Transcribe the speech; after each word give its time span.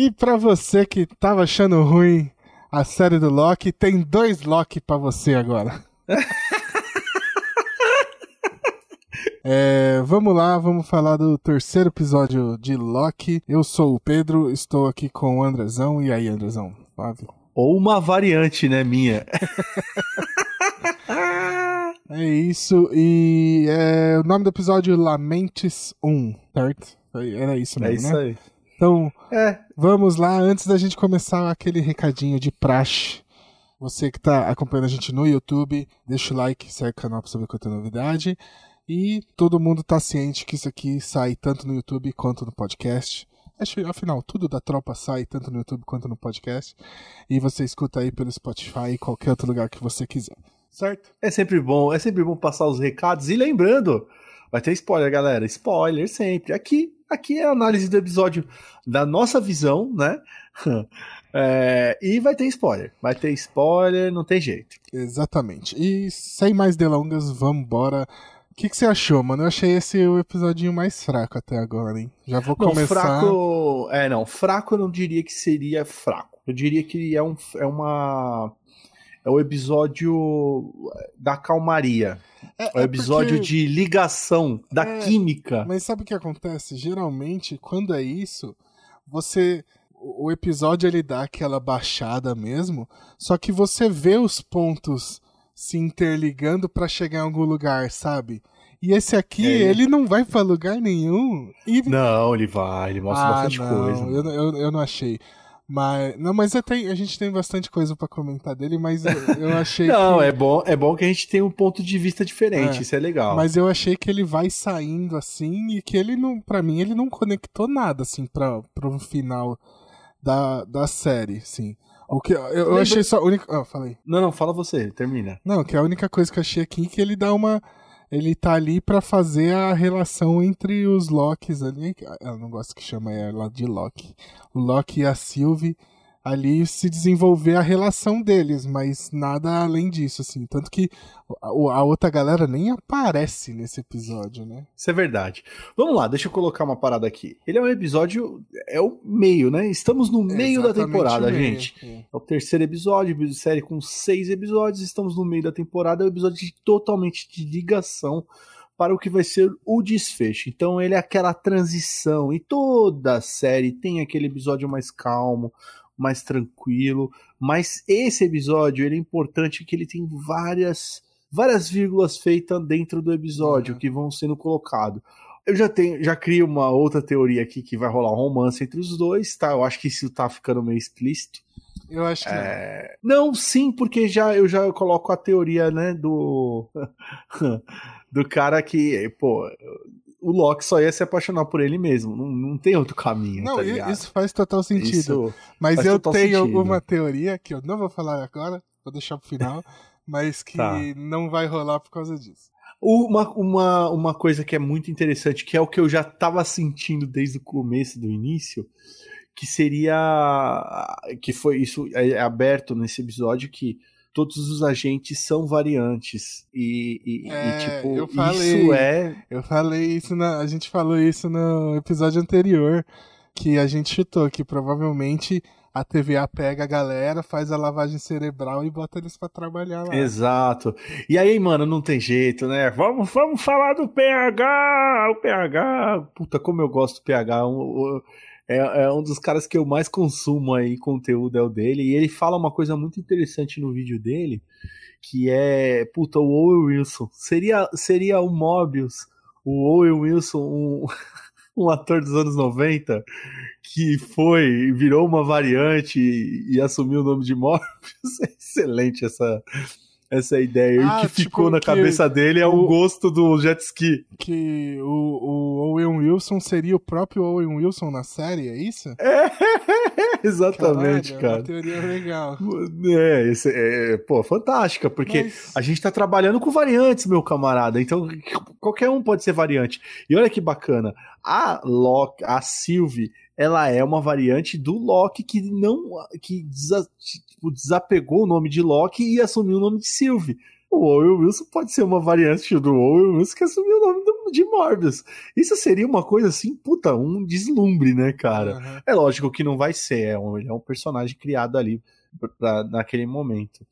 E 0.00 0.12
pra 0.12 0.36
você 0.36 0.86
que 0.86 1.06
tava 1.18 1.42
achando 1.42 1.82
ruim 1.82 2.30
a 2.70 2.84
série 2.84 3.18
do 3.18 3.28
Loki, 3.28 3.72
tem 3.72 4.00
dois 4.00 4.42
Loki 4.42 4.80
pra 4.80 4.96
você 4.96 5.34
agora. 5.34 5.84
É, 9.50 10.02
vamos 10.04 10.36
lá, 10.36 10.58
vamos 10.58 10.86
falar 10.86 11.16
do 11.16 11.38
terceiro 11.38 11.88
episódio 11.88 12.58
de 12.58 12.76
Loki. 12.76 13.42
Eu 13.48 13.64
sou 13.64 13.94
o 13.94 14.00
Pedro, 14.00 14.50
estou 14.50 14.86
aqui 14.86 15.08
com 15.08 15.38
o 15.38 15.42
Andrezão. 15.42 16.02
E 16.02 16.12
aí, 16.12 16.28
Andrezão? 16.28 16.74
Flávio? 16.94 17.28
Ou 17.54 17.74
uma 17.74 17.98
variante, 17.98 18.68
né, 18.68 18.84
minha. 18.84 19.24
é 22.10 22.24
isso, 22.24 22.90
e 22.92 23.64
é, 23.70 24.20
o 24.22 24.22
nome 24.22 24.44
do 24.44 24.50
episódio 24.50 24.94
Lamentes 24.96 25.94
1, 26.04 26.34
certo? 26.52 26.98
Era 27.14 27.56
isso 27.56 27.80
mesmo, 27.80 27.88
É 27.90 27.94
isso 27.94 28.12
né? 28.12 28.18
Então, 28.78 29.10
É, 29.32 29.58
vamos 29.76 30.14
lá, 30.14 30.38
antes 30.38 30.64
da 30.64 30.78
gente 30.78 30.96
começar 30.96 31.50
aquele 31.50 31.80
recadinho 31.80 32.38
de 32.38 32.52
praxe. 32.52 33.22
Você 33.80 34.08
que 34.08 34.18
está 34.18 34.48
acompanhando 34.48 34.84
a 34.84 34.88
gente 34.88 35.12
no 35.12 35.26
YouTube, 35.26 35.88
deixa 36.06 36.32
o 36.32 36.36
like, 36.36 36.72
segue 36.72 36.90
o 36.90 36.94
canal 36.94 37.20
para 37.20 37.28
saber 37.28 37.48
quanta 37.48 37.68
novidade. 37.68 38.38
E 38.88 39.20
todo 39.36 39.58
mundo 39.58 39.82
tá 39.82 39.98
ciente 39.98 40.46
que 40.46 40.54
isso 40.54 40.68
aqui 40.68 41.00
sai 41.00 41.34
tanto 41.34 41.66
no 41.66 41.74
YouTube 41.74 42.12
quanto 42.12 42.46
no 42.46 42.52
podcast. 42.52 43.26
Afinal, 43.88 44.22
tudo 44.22 44.48
da 44.48 44.60
tropa 44.60 44.94
sai 44.94 45.26
tanto 45.26 45.50
no 45.50 45.58
YouTube 45.58 45.82
quanto 45.84 46.06
no 46.06 46.16
podcast. 46.16 46.76
E 47.28 47.40
você 47.40 47.64
escuta 47.64 47.98
aí 47.98 48.12
pelo 48.12 48.30
Spotify 48.30 48.92
e 48.92 48.98
qualquer 48.98 49.30
outro 49.30 49.48
lugar 49.48 49.68
que 49.68 49.82
você 49.82 50.06
quiser. 50.06 50.36
Certo? 50.70 51.10
é 51.20 51.32
sempre 51.32 51.60
bom, 51.60 51.92
é 51.92 51.98
sempre 51.98 52.22
bom 52.22 52.36
passar 52.36 52.68
os 52.68 52.78
recados. 52.78 53.28
E 53.28 53.34
lembrando, 53.34 54.06
vai 54.52 54.60
ter 54.60 54.70
spoiler, 54.70 55.10
galera. 55.10 55.44
Spoiler 55.46 56.08
sempre. 56.08 56.52
Aqui, 56.52 56.94
aqui 57.08 57.38
é 57.38 57.44
a 57.46 57.50
análise 57.52 57.88
do 57.88 57.96
episódio 57.96 58.44
da 58.86 59.04
nossa 59.06 59.40
visão, 59.40 59.92
né? 59.94 60.20
É, 61.30 61.98
e 62.00 62.18
vai 62.20 62.34
ter 62.34 62.46
spoiler. 62.46 62.90
Vai 63.02 63.14
ter 63.14 63.30
spoiler, 63.32 64.10
não 64.10 64.24
tem 64.24 64.40
jeito. 64.40 64.76
Exatamente. 64.90 65.76
E 65.78 66.10
sem 66.10 66.54
mais 66.54 66.74
delongas, 66.74 67.30
vamos 67.30 67.64
embora. 67.64 68.08
O 68.50 68.54
que, 68.54 68.66
que 68.68 68.74
você 68.76 68.86
achou, 68.86 69.22
mano? 69.22 69.42
Eu 69.42 69.48
achei 69.48 69.72
esse 69.72 69.98
o 70.06 70.18
episódio 70.18 70.72
mais 70.72 71.04
fraco 71.04 71.36
até 71.36 71.58
agora, 71.58 72.00
hein? 72.00 72.10
Já 72.26 72.40
vou 72.40 72.56
Não, 72.58 72.68
começar. 72.70 72.86
fraco. 72.86 73.88
É, 73.92 74.08
não. 74.08 74.24
Fraco 74.24 74.74
eu 74.74 74.78
não 74.78 74.90
diria 74.90 75.22
que 75.22 75.30
seria 75.32 75.84
fraco. 75.84 76.38
Eu 76.46 76.54
diria 76.54 76.82
que 76.82 77.14
é, 77.14 77.22
um, 77.22 77.36
é 77.56 77.66
uma. 77.66 78.50
É 79.28 79.30
o 79.30 79.38
episódio 79.38 80.72
da 81.18 81.36
calmaria. 81.36 82.18
É, 82.58 82.64
É 82.64 82.70
o 82.76 82.80
é 82.80 82.84
episódio 82.84 83.36
porque- 83.36 83.46
de 83.46 83.66
ligação, 83.66 84.58
da 84.72 84.84
É, 84.84 85.00
química. 85.00 85.66
Mas 85.68 85.82
sabe 85.82 86.00
o 86.00 86.04
que 86.04 86.14
acontece? 86.14 86.76
Geralmente, 86.76 87.58
quando 87.58 87.92
é 87.94 88.02
isso, 88.02 88.56
você. 89.06 89.62
O 90.00 90.30
episódio 90.32 90.86
ele 90.86 91.02
dá 91.02 91.22
aquela 91.24 91.58
baixada 91.60 92.34
mesmo, 92.34 92.88
só 93.18 93.36
que 93.36 93.50
você 93.52 93.88
vê 93.88 94.16
os 94.16 94.40
pontos 94.40 95.20
se 95.54 95.76
interligando 95.76 96.68
pra 96.68 96.86
chegar 96.88 97.18
em 97.18 97.22
algum 97.22 97.42
lugar, 97.44 97.90
sabe? 97.90 98.40
E 98.80 98.92
esse 98.92 99.16
aqui, 99.16 99.44
É. 99.44 99.68
ele 99.68 99.88
não 99.88 100.06
vai 100.06 100.24
pra 100.24 100.40
lugar 100.40 100.80
nenhum. 100.80 101.50
E... 101.66 101.82
Não, 101.82 102.32
ele 102.32 102.46
vai, 102.46 102.90
ele 102.90 103.00
mostra 103.00 103.26
ah, 103.26 103.32
bastante 103.32 103.58
não, 103.58 103.68
coisa. 103.68 104.04
Eu, 104.04 104.24
eu, 104.32 104.56
eu 104.56 104.70
não 104.70 104.78
achei. 104.80 105.18
Mas, 105.70 106.18
não, 106.18 106.32
mas 106.32 106.52
tenho- 106.64 106.90
a 106.90 106.94
gente 106.94 107.18
tem 107.18 107.30
bastante 107.30 107.70
coisa 107.70 107.94
pra 107.94 108.08
comentar 108.08 108.56
dele, 108.56 108.78
mas 108.78 109.04
eu, 109.04 109.12
eu 109.38 109.52
achei 109.58 109.86
Não, 109.86 110.18
que... 110.18 110.24
é 110.24 110.32
bom, 110.32 110.62
é 110.64 110.74
bom 110.74 110.96
que 110.96 111.04
a 111.04 111.08
gente 111.08 111.28
tenha 111.28 111.44
um 111.44 111.50
ponto 111.50 111.82
de 111.82 111.98
vista 111.98 112.24
diferente, 112.24 112.78
É, 112.78 112.80
isso 112.80 112.96
é 112.96 112.98
legal. 112.98 113.36
Mas 113.36 113.54
eu 113.54 113.68
achei 113.68 113.94
que 113.94 114.08
ele 114.08 114.24
vai 114.24 114.48
saindo 114.48 115.14
assim 115.16 115.76
e 115.76 115.82
que 115.82 115.96
ele 115.96 116.16
não, 116.16 116.40
para 116.40 116.62
mim, 116.62 116.80
ele 116.80 116.94
não 116.94 117.10
conectou 117.10 117.68
nada 117.68 118.02
assim 118.02 118.24
para 118.26 118.62
pro 118.74 118.98
final 118.98 119.58
da, 120.22 120.64
da 120.64 120.86
série, 120.86 121.40
sim. 121.42 121.76
O 122.08 122.18
que 122.22 122.32
eu, 122.32 122.40
eu 122.48 122.64
Lembra- 122.68 122.82
achei 122.82 123.04
só 123.04 123.18
a 123.18 123.22
única, 123.22 123.44
ah, 123.54 123.62
falei. 123.66 123.98
Não, 124.06 124.22
não, 124.22 124.32
fala 124.32 124.54
você, 124.54 124.90
termina. 124.90 125.38
Não, 125.44 125.62
que 125.62 125.76
a 125.76 125.82
única 125.82 126.08
coisa 126.08 126.32
que 126.32 126.38
eu 126.38 126.40
achei 126.40 126.62
aqui 126.62 126.86
é 126.86 126.88
que 126.88 127.00
ele 127.02 127.14
dá 127.14 127.34
uma 127.34 127.62
ele 128.10 128.34
tá 128.34 128.54
ali 128.54 128.80
pra 128.80 129.00
fazer 129.00 129.54
a 129.54 129.74
relação 129.74 130.42
entre 130.42 130.86
os 130.86 131.08
Locks 131.08 131.62
ali. 131.62 131.94
Eu 132.20 132.38
não 132.38 132.48
gosto 132.48 132.74
que 132.74 132.82
chama 132.82 133.12
ela 133.12 133.48
de 133.50 133.66
Loki. 133.66 134.14
O 134.54 134.58
Loki 134.58 135.00
e 135.00 135.06
a 135.06 135.14
Sylvie 135.14 135.76
ali 136.30 136.66
se 136.66 136.88
desenvolver 136.88 137.56
a 137.56 137.60
relação 137.60 138.20
deles, 138.22 138.64
mas 138.66 139.10
nada 139.12 139.62
além 139.62 139.90
disso, 139.90 140.22
assim. 140.22 140.46
Tanto 140.46 140.70
que 140.70 140.88
a, 141.42 141.48
a 141.48 141.82
outra 141.82 142.10
galera 142.10 142.46
nem 142.46 142.70
aparece 142.70 143.52
nesse 143.52 143.80
episódio, 143.80 144.44
né? 144.46 144.66
Isso 144.76 144.90
é 144.90 144.92
verdade. 144.92 145.42
Vamos 145.76 145.94
lá, 145.96 146.06
deixa 146.08 146.28
eu 146.28 146.32
colocar 146.32 146.64
uma 146.64 146.76
parada 146.76 147.06
aqui. 147.06 147.36
Ele 147.46 147.58
é 147.58 147.62
um 147.62 147.68
episódio, 147.68 148.42
é 148.68 148.80
o 148.80 148.98
meio, 149.04 149.50
né? 149.50 149.66
Estamos 149.68 150.10
no 150.10 150.22
meio 150.22 150.62
da 150.62 150.68
Exatamente 150.70 150.92
temporada, 150.92 151.30
meio, 151.30 151.54
gente. 151.60 151.74
é. 151.82 151.98
É 152.12 152.16
o 152.16 152.20
terceiro 152.20 152.64
episódio, 152.64 153.34
série 153.34 153.60
com 153.62 153.80
seis 153.80 154.28
episódios, 154.28 154.82
estamos 154.82 155.16
no 155.16 155.24
meio 155.24 155.42
da 155.42 155.52
temporada, 155.52 156.02
é 156.02 156.06
um 156.06 156.10
episódio 156.10 156.38
de- 156.38 156.54
totalmente 156.64 157.28
de 157.30 157.44
ligação 157.44 158.24
para 158.76 158.94
o 158.94 158.98
que 158.98 159.10
vai 159.10 159.24
ser 159.24 159.50
o 159.66 159.82
desfecho. 159.82 160.48
Então 160.48 160.80
ele 160.80 160.94
é 160.94 160.98
aquela 160.98 161.34
transição, 161.34 162.32
e 162.32 162.38
toda 162.38 163.14
a 163.16 163.20
série 163.20 163.72
tem 163.72 164.00
aquele 164.00 164.26
episódio 164.26 164.68
mais 164.68 164.88
calmo, 164.90 165.52
mais 165.98 166.22
tranquilo, 166.22 167.10
mas 167.38 167.82
esse 167.88 168.24
episódio 168.24 168.86
ele 168.86 168.94
é 168.94 168.98
importante 168.98 169.64
que 169.64 169.74
ele 169.76 169.86
tem 169.86 170.06
várias 170.26 171.02
várias 171.30 171.68
vírgulas 171.68 172.16
feitas 172.16 172.66
dentro 172.66 173.02
do 173.02 173.12
episódio 173.12 173.74
Uhum. 173.74 173.78
que 173.80 173.90
vão 173.90 174.10
sendo 174.10 174.34
colocados. 174.36 175.02
Eu 175.46 175.54
já 175.56 175.68
tenho, 175.68 176.02
já 176.02 176.14
crio 176.16 176.46
uma 176.46 176.70
outra 176.70 177.02
teoria 177.02 177.42
aqui 177.42 177.62
que 177.62 177.76
vai 177.76 177.90
rolar 177.90 178.12
um 178.12 178.16
romance 178.16 178.62
entre 178.64 178.78
os 178.80 178.96
dois, 178.96 179.36
tá? 179.36 179.50
Eu 179.52 179.62
acho 179.64 179.78
que 179.80 179.88
isso 179.88 180.08
tá 180.10 180.28
ficando 180.28 180.62
meio 180.62 180.78
explícito. 180.78 181.40
Eu 181.90 182.04
acho 182.04 182.24
que 182.24 182.30
É, 182.30 182.96
Não, 183.02 183.32
sim, 183.34 183.72
porque 183.72 184.08
já 184.08 184.34
eu 184.36 184.46
já 184.48 184.70
coloco 184.72 185.10
a 185.12 185.16
teoria, 185.16 185.70
né, 185.70 185.92
do 185.94 186.66
do 188.12 188.26
cara 188.28 188.62
que, 188.62 189.08
pô, 189.18 189.46
o 190.20 190.32
Loki 190.32 190.64
só 190.64 190.80
ia 190.80 190.90
se 190.92 191.02
apaixonar 191.02 191.44
por 191.46 191.60
ele 191.60 191.78
mesmo, 191.78 192.16
não, 192.16 192.26
não 192.30 192.58
tem 192.58 192.74
outro 192.76 192.94
caminho, 192.94 193.44
não. 193.44 193.56
tá 193.56 193.90
isso 193.92 194.10
faz 194.10 194.32
total 194.32 194.62
sentido. 194.62 194.96
Isso- 194.96 195.34
mas 195.60 195.84
eu 195.84 195.98
tenho 195.98 196.40
sentido. 196.44 196.60
uma 196.62 196.80
teoria 196.80 197.38
que 197.38 197.54
eu 197.54 197.60
não 197.62 197.78
vou 197.78 197.88
falar 197.88 198.22
agora, 198.22 198.62
vou 198.84 198.92
deixar 198.92 199.16
pro 199.18 199.28
final, 199.28 199.62
mas 200.06 200.42
que 200.42 200.56
Tá. 200.56 200.78
não 200.96 201.30
vai 201.30 201.46
rolar 201.46 201.80
por 201.80 201.90
causa 201.90 202.16
disso. 202.16 202.50
Uma, 202.80 203.28
uma, 203.36 203.90
uma 203.90 204.14
coisa 204.14 204.44
que 204.44 204.54
é 204.54 204.58
muito 204.58 204.90
interessante, 204.90 205.44
que 205.44 205.56
é 205.56 205.60
o 205.60 205.66
que 205.66 205.80
eu 205.80 205.88
já 205.88 206.04
tava 206.04 206.44
sentindo 206.44 207.06
desde 207.06 207.38
o 207.38 207.42
começo 207.42 207.98
do 208.00 208.06
início, 208.08 208.68
que 209.34 209.46
seria. 209.46 210.86
que 211.20 211.32
foi 211.32 211.58
isso 211.58 211.86
é 211.94 212.18
aberto 212.20 212.74
nesse 212.74 213.00
episódio, 213.02 213.50
que 213.50 213.78
todos 214.12 214.36
os 214.50 214.62
agentes 214.62 215.18
são 215.20 215.46
variantes. 215.46 216.46
E, 216.54 217.00
e- 217.04 217.28
e, 217.28 217.30
É, 217.30 217.58
tipo, 217.58 217.96
eu 217.96 218.08
falei. 218.08 218.62
isso 218.62 218.72
é. 218.72 219.16
Eu 219.30 219.42
falei 219.42 219.84
isso, 219.84 220.16
na, 220.16 220.38
a 220.38 220.46
gente 220.46 220.68
falou 220.70 220.98
isso 220.98 221.28
no 221.28 221.76
episódio 221.76 222.20
anterior, 222.20 222.84
que 223.34 223.58
a 223.58 223.66
gente 223.66 223.94
chutou 223.94 224.28
que 224.30 224.44
provavelmente 224.44 225.42
a 225.72 225.84
TVA 225.84 226.26
pega 226.26 226.64
a 226.64 226.66
galera, 226.66 227.22
faz 227.22 227.52
a 227.52 227.56
lavagem 227.56 227.98
cerebral 227.98 228.64
e 228.64 228.70
bota 228.70 228.98
eles 228.98 229.16
pra 229.16 229.28
trabalhar 229.28 229.84
lá. 229.84 229.94
Exato. 229.94 230.74
E 231.08 231.16
aí, 231.16 231.38
mano, 231.38 231.64
não 231.64 231.80
tem 231.80 232.00
jeito, 232.00 232.48
né? 232.48 232.68
Vamos, 232.70 233.08
vamos 233.12 233.40
falar 233.40 233.74
do 233.74 233.86
PH! 233.86 235.08
O 235.12 235.16
PH! 235.20 236.08
Puta, 236.16 236.38
como 236.40 236.60
eu 236.62 236.68
gosto 236.68 236.96
do 236.96 237.04
PH. 237.04 237.46
um- 237.46 237.60
um- 237.96 238.00
é, 238.48 238.56
é 238.56 238.92
um 238.92 239.02
dos 239.02 239.18
caras 239.18 239.46
que 239.46 239.58
eu 239.58 239.66
mais 239.66 239.88
consumo 239.88 240.54
aí 240.54 240.78
conteúdo 240.78 241.36
é 241.36 241.42
o 241.42 241.50
dele. 241.50 241.82
E 241.82 241.94
ele 241.94 242.08
fala 242.08 242.36
uma 242.36 242.50
coisa 242.50 242.76
muito 242.76 242.98
interessante 242.98 243.60
no 243.60 243.72
vídeo 243.72 244.00
dele, 244.00 244.42
que 245.02 245.28
é, 245.30 245.84
puta, 245.84 246.18
o 246.18 246.30
Owen 246.30 246.78
Wilson. 246.78 247.08
Seria, 247.12 247.68
seria 247.74 248.20
o 248.20 248.30
Mobius, 248.30 249.06
o 249.44 249.66
Owen 249.68 249.92
Wilson, 249.92 250.40
um, 250.40 250.86
um 251.64 251.68
ator 251.68 252.00
dos 252.00 252.14
anos 252.14 252.34
90, 252.34 253.04
que 253.62 253.98
foi, 253.98 254.72
virou 254.72 255.06
uma 255.06 255.22
variante 255.22 256.00
e, 256.00 256.56
e 256.56 256.60
assumiu 256.60 257.00
o 257.00 257.04
nome 257.04 257.24
de 257.24 257.34
Morbius. 257.34 257.68
É 258.22 258.32
excelente 258.38 259.04
essa, 259.04 259.42
essa 260.10 260.40
ideia. 260.40 260.80
Ah, 260.82 261.02
e 261.02 261.06
o 261.06 261.08
que 261.10 261.16
tipo, 261.16 261.30
ficou 261.30 261.50
na 261.50 261.60
que 261.60 261.66
cabeça 261.66 262.08
dele 262.08 262.40
é 262.40 262.46
o 262.46 262.54
o- 262.54 262.66
gosto 262.66 263.10
do 263.10 263.38
jet 263.40 263.60
ski. 263.60 264.06
Que 264.18 264.78
o, 264.80 264.86
o 264.86 265.56
Owen 265.72 265.98
Wilson 265.98 266.40
seria 266.40 266.74
o 266.76 266.80
próprio 266.80 267.22
Owen 267.22 267.56
Wilson 267.56 267.90
na 267.90 268.02
série, 268.02 268.48
é 268.48 268.56
isso? 268.56 268.88
Exatamente, 270.24 271.12
Caralho, 271.14 271.18
É 271.18 271.20
cara. 271.20 271.36
uma 271.36 271.42
teoria 271.44 271.80
legal. 271.80 272.38
É, 272.86 273.28
esse, 273.30 273.50
é, 273.54 273.96
pô, 273.98 274.22
fantástica, 274.22 274.88
porque 274.90 275.24
Mas- 275.24 275.52
a 275.54 275.60
gente 275.60 275.80
tá 275.80 275.90
trabalhando 275.90 276.40
com 276.40 276.50
variantes, 276.50 277.06
meu 277.06 277.22
camarada. 277.22 277.80
Então, 277.80 278.08
qualquer 278.60 278.88
um 278.90 279.02
pode 279.02 279.22
ser 279.22 279.32
variante. 279.32 279.80
E 280.08 280.16
olha 280.16 280.30
que 280.30 280.40
bacana. 280.40 280.94
A 281.24 281.60
Loki, 281.64 282.24
a 282.24 282.40
Sylvie, 282.40 283.12
ela 283.38 283.68
é 283.68 283.84
uma 283.84 284.00
variante 284.00 284.58
do 284.58 284.76
Loki 284.76 285.22
que 285.22 285.40
não. 285.40 285.84
que 286.20 286.42
desa- 286.42 286.90
tipo, 286.98 287.52
desapegou 287.52 288.24
o 288.24 288.26
nome 288.26 288.48
de 288.48 288.60
Loki 288.60 289.14
e 289.14 289.20
assumiu 289.20 289.58
o 289.58 289.60
nome 289.60 289.78
de 289.78 289.86
Sylvie. 289.86 290.36
O 290.68 290.84
Owen 290.84 291.24
Wilson 291.24 291.44
pode 291.44 291.72
ser 291.72 291.84
uma 291.84 292.00
variante 292.00 292.58
do 292.58 292.74
Owen 292.74 293.16
Wilson 293.16 293.36
que 293.36 293.44
assumiu 293.44 293.76
o 293.76 293.80
nome 293.80 294.04
do, 294.04 294.32
de 294.32 294.44
Morbius. 294.44 295.04
Isso 295.36 295.54
seria 295.56 295.86
uma 295.86 296.02
coisa 296.02 296.28
assim, 296.28 296.54
puta, 296.56 296.94
um 296.96 297.24
deslumbre, 297.24 297.94
né, 297.94 298.12
cara? 298.12 298.56
Uhum. 298.56 298.80
É 298.84 298.92
lógico 298.92 299.30
que 299.30 299.44
não 299.44 299.56
vai 299.56 299.72
ser, 299.72 300.00
é 300.00 300.18
um, 300.18 300.36
ele 300.36 300.48
é 300.48 300.52
um 300.52 300.60
personagem 300.60 301.16
criado 301.16 301.56
ali 301.56 301.80
pra, 302.38 302.64
naquele 302.64 303.06
momento. 303.06 303.64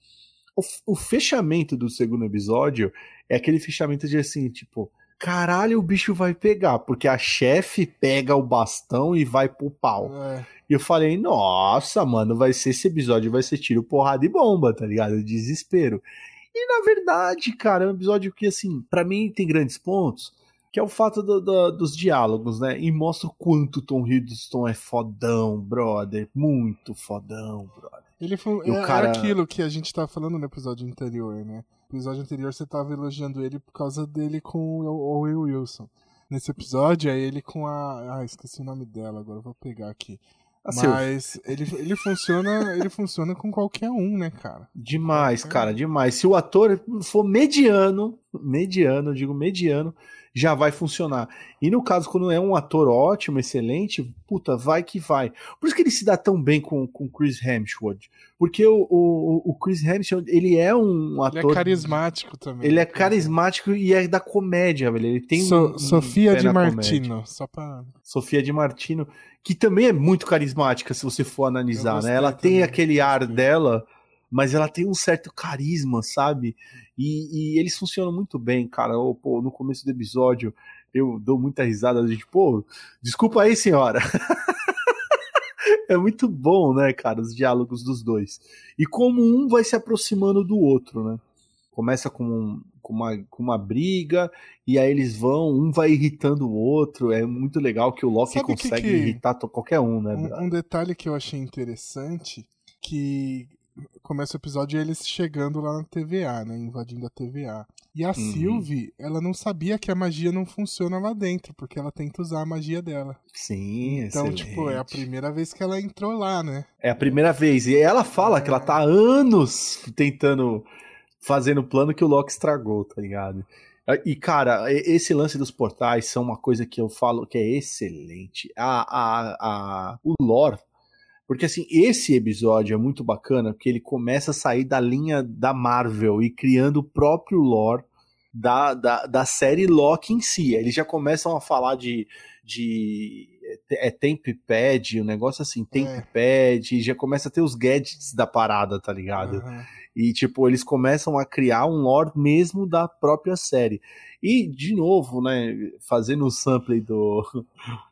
O, 0.54 0.92
o 0.92 0.96
fechamento 0.96 1.76
do 1.76 1.90
segundo 1.90 2.24
episódio 2.24 2.92
é 3.28 3.36
aquele 3.36 3.58
fechamento 3.58 4.08
de 4.08 4.16
assim, 4.16 4.48
tipo, 4.48 4.90
caralho, 5.18 5.78
o 5.78 5.82
bicho 5.82 6.14
vai 6.14 6.34
pegar, 6.34 6.78
porque 6.80 7.08
a 7.08 7.18
chefe 7.18 7.86
pega 7.86 8.36
o 8.36 8.42
bastão 8.42 9.16
e 9.16 9.24
vai 9.24 9.48
pro 9.48 9.70
pau. 9.70 10.10
É. 10.14 10.46
E 10.68 10.72
eu 10.72 10.80
falei, 10.80 11.16
nossa, 11.16 12.04
mano, 12.04 12.36
vai 12.36 12.52
ser 12.52 12.70
esse 12.70 12.88
episódio, 12.88 13.30
vai 13.30 13.42
ser 13.42 13.58
tiro, 13.58 13.82
porrada 13.82 14.24
e 14.24 14.28
bomba, 14.28 14.74
tá 14.74 14.84
ligado? 14.84 15.22
Desespero. 15.22 16.02
E 16.54 16.66
na 16.66 16.84
verdade, 16.84 17.52
cara, 17.52 17.84
é 17.84 17.88
um 17.88 17.94
episódio 17.94 18.32
que, 18.32 18.46
assim, 18.46 18.82
para 18.90 19.04
mim 19.04 19.30
tem 19.30 19.46
grandes 19.46 19.78
pontos, 19.78 20.32
que 20.72 20.80
é 20.80 20.82
o 20.82 20.88
fato 20.88 21.22
do, 21.22 21.40
do, 21.40 21.70
dos 21.70 21.96
diálogos, 21.96 22.60
né? 22.60 22.78
E 22.80 22.90
mostra 22.90 23.28
o 23.28 23.34
quanto 23.38 23.80
Tom 23.80 24.06
Hiddleston 24.06 24.66
é 24.66 24.74
fodão, 24.74 25.58
brother. 25.60 26.28
Muito 26.34 26.94
fodão, 26.94 27.70
brother. 27.76 28.06
Ele 28.20 28.36
foi, 28.36 28.68
é, 28.68 28.82
cara... 28.82 29.08
é 29.08 29.10
aquilo 29.10 29.46
que 29.46 29.62
a 29.62 29.68
gente 29.68 29.92
tava 29.92 30.08
falando 30.08 30.38
no 30.38 30.46
episódio 30.46 30.86
anterior, 30.86 31.44
né? 31.44 31.62
No 31.88 31.98
episódio 31.98 32.22
anterior 32.22 32.52
você 32.52 32.66
tava 32.66 32.92
elogiando 32.92 33.44
ele 33.44 33.60
por 33.60 33.72
causa 33.72 34.06
dele 34.06 34.40
com 34.40 34.80
o 34.80 34.86
Owen 34.86 35.36
Wilson. 35.36 35.88
Nesse 36.28 36.50
episódio 36.50 37.08
é 37.10 37.18
ele 37.18 37.40
com 37.40 37.66
a. 37.66 38.18
Ah, 38.18 38.24
esqueci 38.24 38.60
o 38.60 38.64
nome 38.64 38.84
dela, 38.84 39.20
agora 39.20 39.40
vou 39.40 39.54
pegar 39.54 39.88
aqui. 39.88 40.18
Mas 40.74 41.40
ele, 41.44 41.62
ele 41.78 41.94
funciona 41.94 42.74
ele 42.74 42.88
funciona 42.88 43.36
com 43.36 43.52
qualquer 43.52 43.88
um, 43.88 44.18
né, 44.18 44.30
cara? 44.30 44.68
Demais, 44.74 45.44
cara, 45.44 45.72
demais. 45.72 46.16
Se 46.16 46.26
o 46.26 46.34
ator 46.34 46.80
for 47.04 47.22
mediano, 47.22 48.18
mediano, 48.34 49.10
eu 49.10 49.14
digo 49.14 49.32
mediano, 49.32 49.94
já 50.36 50.54
vai 50.54 50.70
funcionar. 50.70 51.30
E 51.62 51.70
no 51.70 51.82
caso, 51.82 52.10
quando 52.10 52.30
é 52.30 52.38
um 52.38 52.54
ator 52.54 52.88
ótimo, 52.88 53.38
excelente, 53.38 54.14
puta, 54.26 54.54
vai 54.54 54.82
que 54.82 54.98
vai. 54.98 55.32
Por 55.58 55.66
isso 55.66 55.74
que 55.74 55.80
ele 55.80 55.90
se 55.90 56.04
dá 56.04 56.14
tão 56.14 56.40
bem 56.40 56.60
com 56.60 56.86
o 56.92 57.08
Chris 57.08 57.42
Hemsworth. 57.42 58.02
Porque 58.38 58.66
o, 58.66 58.86
o, 58.90 59.42
o 59.46 59.54
Chris 59.54 59.82
Hemsworth, 59.82 60.28
ele 60.28 60.58
é 60.58 60.76
um 60.76 61.22
ator... 61.22 61.42
Ele 61.42 61.50
é 61.50 61.54
carismático 61.54 62.36
também. 62.36 62.68
Ele 62.68 62.78
é 62.78 62.84
carismático 62.84 63.72
e 63.72 63.94
é 63.94 64.06
da 64.06 64.20
comédia, 64.20 64.92
velho. 64.92 65.06
Ele 65.06 65.20
tem 65.22 65.40
so, 65.40 65.72
um, 65.74 65.78
Sofia 65.78 66.34
um 66.34 66.36
de 66.36 66.52
Martino, 66.52 67.22
só 67.24 67.46
pra... 67.46 67.82
Sofia 68.02 68.42
de 68.42 68.52
Martino, 68.52 69.08
que 69.42 69.54
também 69.54 69.86
é 69.86 69.92
muito 69.92 70.26
carismática, 70.26 70.92
se 70.92 71.02
você 71.02 71.24
for 71.24 71.46
analisar, 71.46 72.02
né? 72.02 72.14
Ela 72.14 72.30
tem 72.30 72.62
aquele 72.62 73.00
ar 73.00 73.26
dela 73.26 73.86
mas 74.31 74.55
ela 74.55 74.69
tem 74.69 74.87
um 74.87 74.94
certo 74.94 75.32
carisma, 75.32 76.02
sabe? 76.02 76.56
E, 76.99 77.55
e 77.55 77.58
eles 77.58 77.76
funcionam 77.76 78.12
muito 78.12 78.38
bem, 78.38 78.67
cara. 78.67 78.99
Oh, 78.99 79.14
pô, 79.14 79.40
no 79.40 79.50
começo 79.50 79.84
do 79.84 79.90
episódio 79.90 80.52
eu 80.93 81.19
dou 81.20 81.38
muita 81.38 81.64
risada, 81.64 82.00
a 82.00 82.06
gente, 82.06 82.26
pô, 82.26 82.64
desculpa 83.02 83.43
aí, 83.43 83.55
senhora. 83.55 84.00
é 85.88 85.96
muito 85.96 86.28
bom, 86.28 86.75
né, 86.75 86.93
cara, 86.93 87.20
os 87.20 87.34
diálogos 87.34 87.82
dos 87.82 88.02
dois. 88.02 88.40
E 88.78 88.87
como 88.87 89.23
um 89.23 89.46
vai 89.49 89.62
se 89.62 89.76
aproximando 89.76 90.43
do 90.43 90.58
outro, 90.58 91.05
né? 91.05 91.19
Começa 91.70 92.08
com, 92.08 92.62
com, 92.81 92.94
uma, 92.94 93.19
com 93.28 93.43
uma 93.43 93.58
briga, 93.58 94.31
e 94.67 94.78
aí 94.78 94.90
eles 94.90 95.14
vão, 95.14 95.50
um 95.50 95.70
vai 95.70 95.90
irritando 95.90 96.49
o 96.49 96.55
outro. 96.55 97.12
É 97.12 97.26
muito 97.26 97.61
legal 97.61 97.93
que 97.93 98.06
o 98.06 98.08
Loki 98.08 98.40
consegue 98.40 98.82
que 98.82 98.88
que... 98.88 98.96
irritar 98.96 99.34
qualquer 99.34 99.81
um, 99.81 100.00
né? 100.00 100.14
Um, 100.14 100.44
um 100.44 100.49
detalhe 100.49 100.94
que 100.94 101.06
eu 101.06 101.14
achei 101.14 101.38
interessante, 101.38 102.46
que 102.81 103.46
começa 104.02 104.37
o 104.37 104.40
episódio 104.40 104.81
eles 104.81 105.06
chegando 105.06 105.61
lá 105.61 105.78
na 105.78 105.84
TVA, 105.84 106.44
né? 106.44 106.56
Invadindo 106.56 107.06
a 107.06 107.11
TVA. 107.11 107.67
E 107.94 108.05
a 108.05 108.08
uhum. 108.08 108.14
Sylvie, 108.14 108.93
ela 108.99 109.20
não 109.20 109.32
sabia 109.32 109.78
que 109.78 109.90
a 109.90 109.94
magia 109.94 110.31
não 110.31 110.44
funciona 110.44 110.99
lá 110.99 111.12
dentro, 111.12 111.55
porque 111.55 111.78
ela 111.78 111.90
tenta 111.90 112.20
usar 112.20 112.43
a 112.43 112.46
magia 112.46 112.82
dela. 112.82 113.17
Sim, 113.32 114.00
Então, 114.00 114.26
excelente. 114.26 114.44
tipo, 114.44 114.69
é 114.69 114.76
a 114.76 114.84
primeira 114.84 115.32
vez 115.32 115.52
que 115.52 115.62
ela 115.62 115.81
entrou 115.81 116.12
lá, 116.19 116.43
né? 116.43 116.67
É 116.81 116.90
a 116.90 116.94
primeira 116.94 117.32
vez. 117.32 117.67
E 117.67 117.76
ela 117.76 118.05
fala 118.05 118.38
é... 118.38 118.40
que 118.40 118.49
ela 118.49 118.61
tá 118.61 118.76
há 118.76 118.82
anos 118.82 119.82
tentando 119.96 120.64
fazendo 121.20 121.61
o 121.62 121.67
plano 121.67 121.94
que 121.94 122.05
o 122.05 122.06
Loki 122.06 122.31
estragou, 122.31 122.84
tá 122.84 123.00
ligado? 123.00 123.44
E, 124.05 124.17
cara, 124.17 124.70
esse 124.73 125.14
lance 125.14 125.38
dos 125.38 125.50
portais 125.50 126.06
são 126.06 126.23
uma 126.23 126.37
coisa 126.37 126.67
que 126.67 126.81
eu 126.81 126.88
falo 126.88 127.26
que 127.26 127.38
é 127.38 127.56
excelente. 127.56 128.52
A, 128.56 128.81
a, 128.82 129.37
a, 129.40 129.99
o 130.05 130.14
lore 130.20 130.58
porque 131.26 131.46
assim, 131.46 131.67
esse 131.70 132.14
episódio 132.14 132.75
é 132.75 132.76
muito 132.76 133.02
bacana 133.02 133.52
porque 133.52 133.69
ele 133.69 133.81
começa 133.81 134.31
a 134.31 134.34
sair 134.34 134.64
da 134.64 134.78
linha 134.78 135.23
da 135.23 135.52
Marvel 135.52 136.23
e 136.23 136.31
criando 136.31 136.78
o 136.78 136.84
próprio 136.84 137.40
lore 137.40 137.82
da, 138.32 138.75
da, 138.75 139.06
da 139.06 139.25
série 139.25 139.67
Loki 139.67 140.12
em 140.12 140.20
si. 140.20 140.55
Eles 140.55 140.75
já 140.75 140.84
começam 140.84 141.37
a 141.37 141.40
falar 141.40 141.75
de, 141.75 142.06
de 142.44 143.28
é, 143.70 143.88
é 143.88 143.90
Tempad, 143.90 145.00
um 145.00 145.05
negócio 145.05 145.43
assim, 145.43 145.64
Tempad, 145.64 146.78
é. 146.78 146.81
já 146.81 146.94
começa 146.94 147.28
a 147.28 147.32
ter 147.32 147.40
os 147.40 147.55
gadgets 147.55 148.14
da 148.14 148.26
parada, 148.26 148.81
tá 148.81 148.93
ligado? 148.93 149.38
Uhum. 149.38 149.62
E, 149.96 150.12
tipo, 150.12 150.46
eles 150.46 150.62
começam 150.62 151.19
a 151.19 151.25
criar 151.25 151.67
um 151.67 151.81
lore 151.81 152.11
mesmo 152.14 152.69
da 152.69 152.87
própria 152.87 153.34
série. 153.34 153.81
E, 154.23 154.46
de 154.46 154.75
novo, 154.75 155.23
né, 155.23 155.56
fazendo 155.88 156.26
o 156.26 156.31
sample 156.31 156.82
do. 156.82 157.25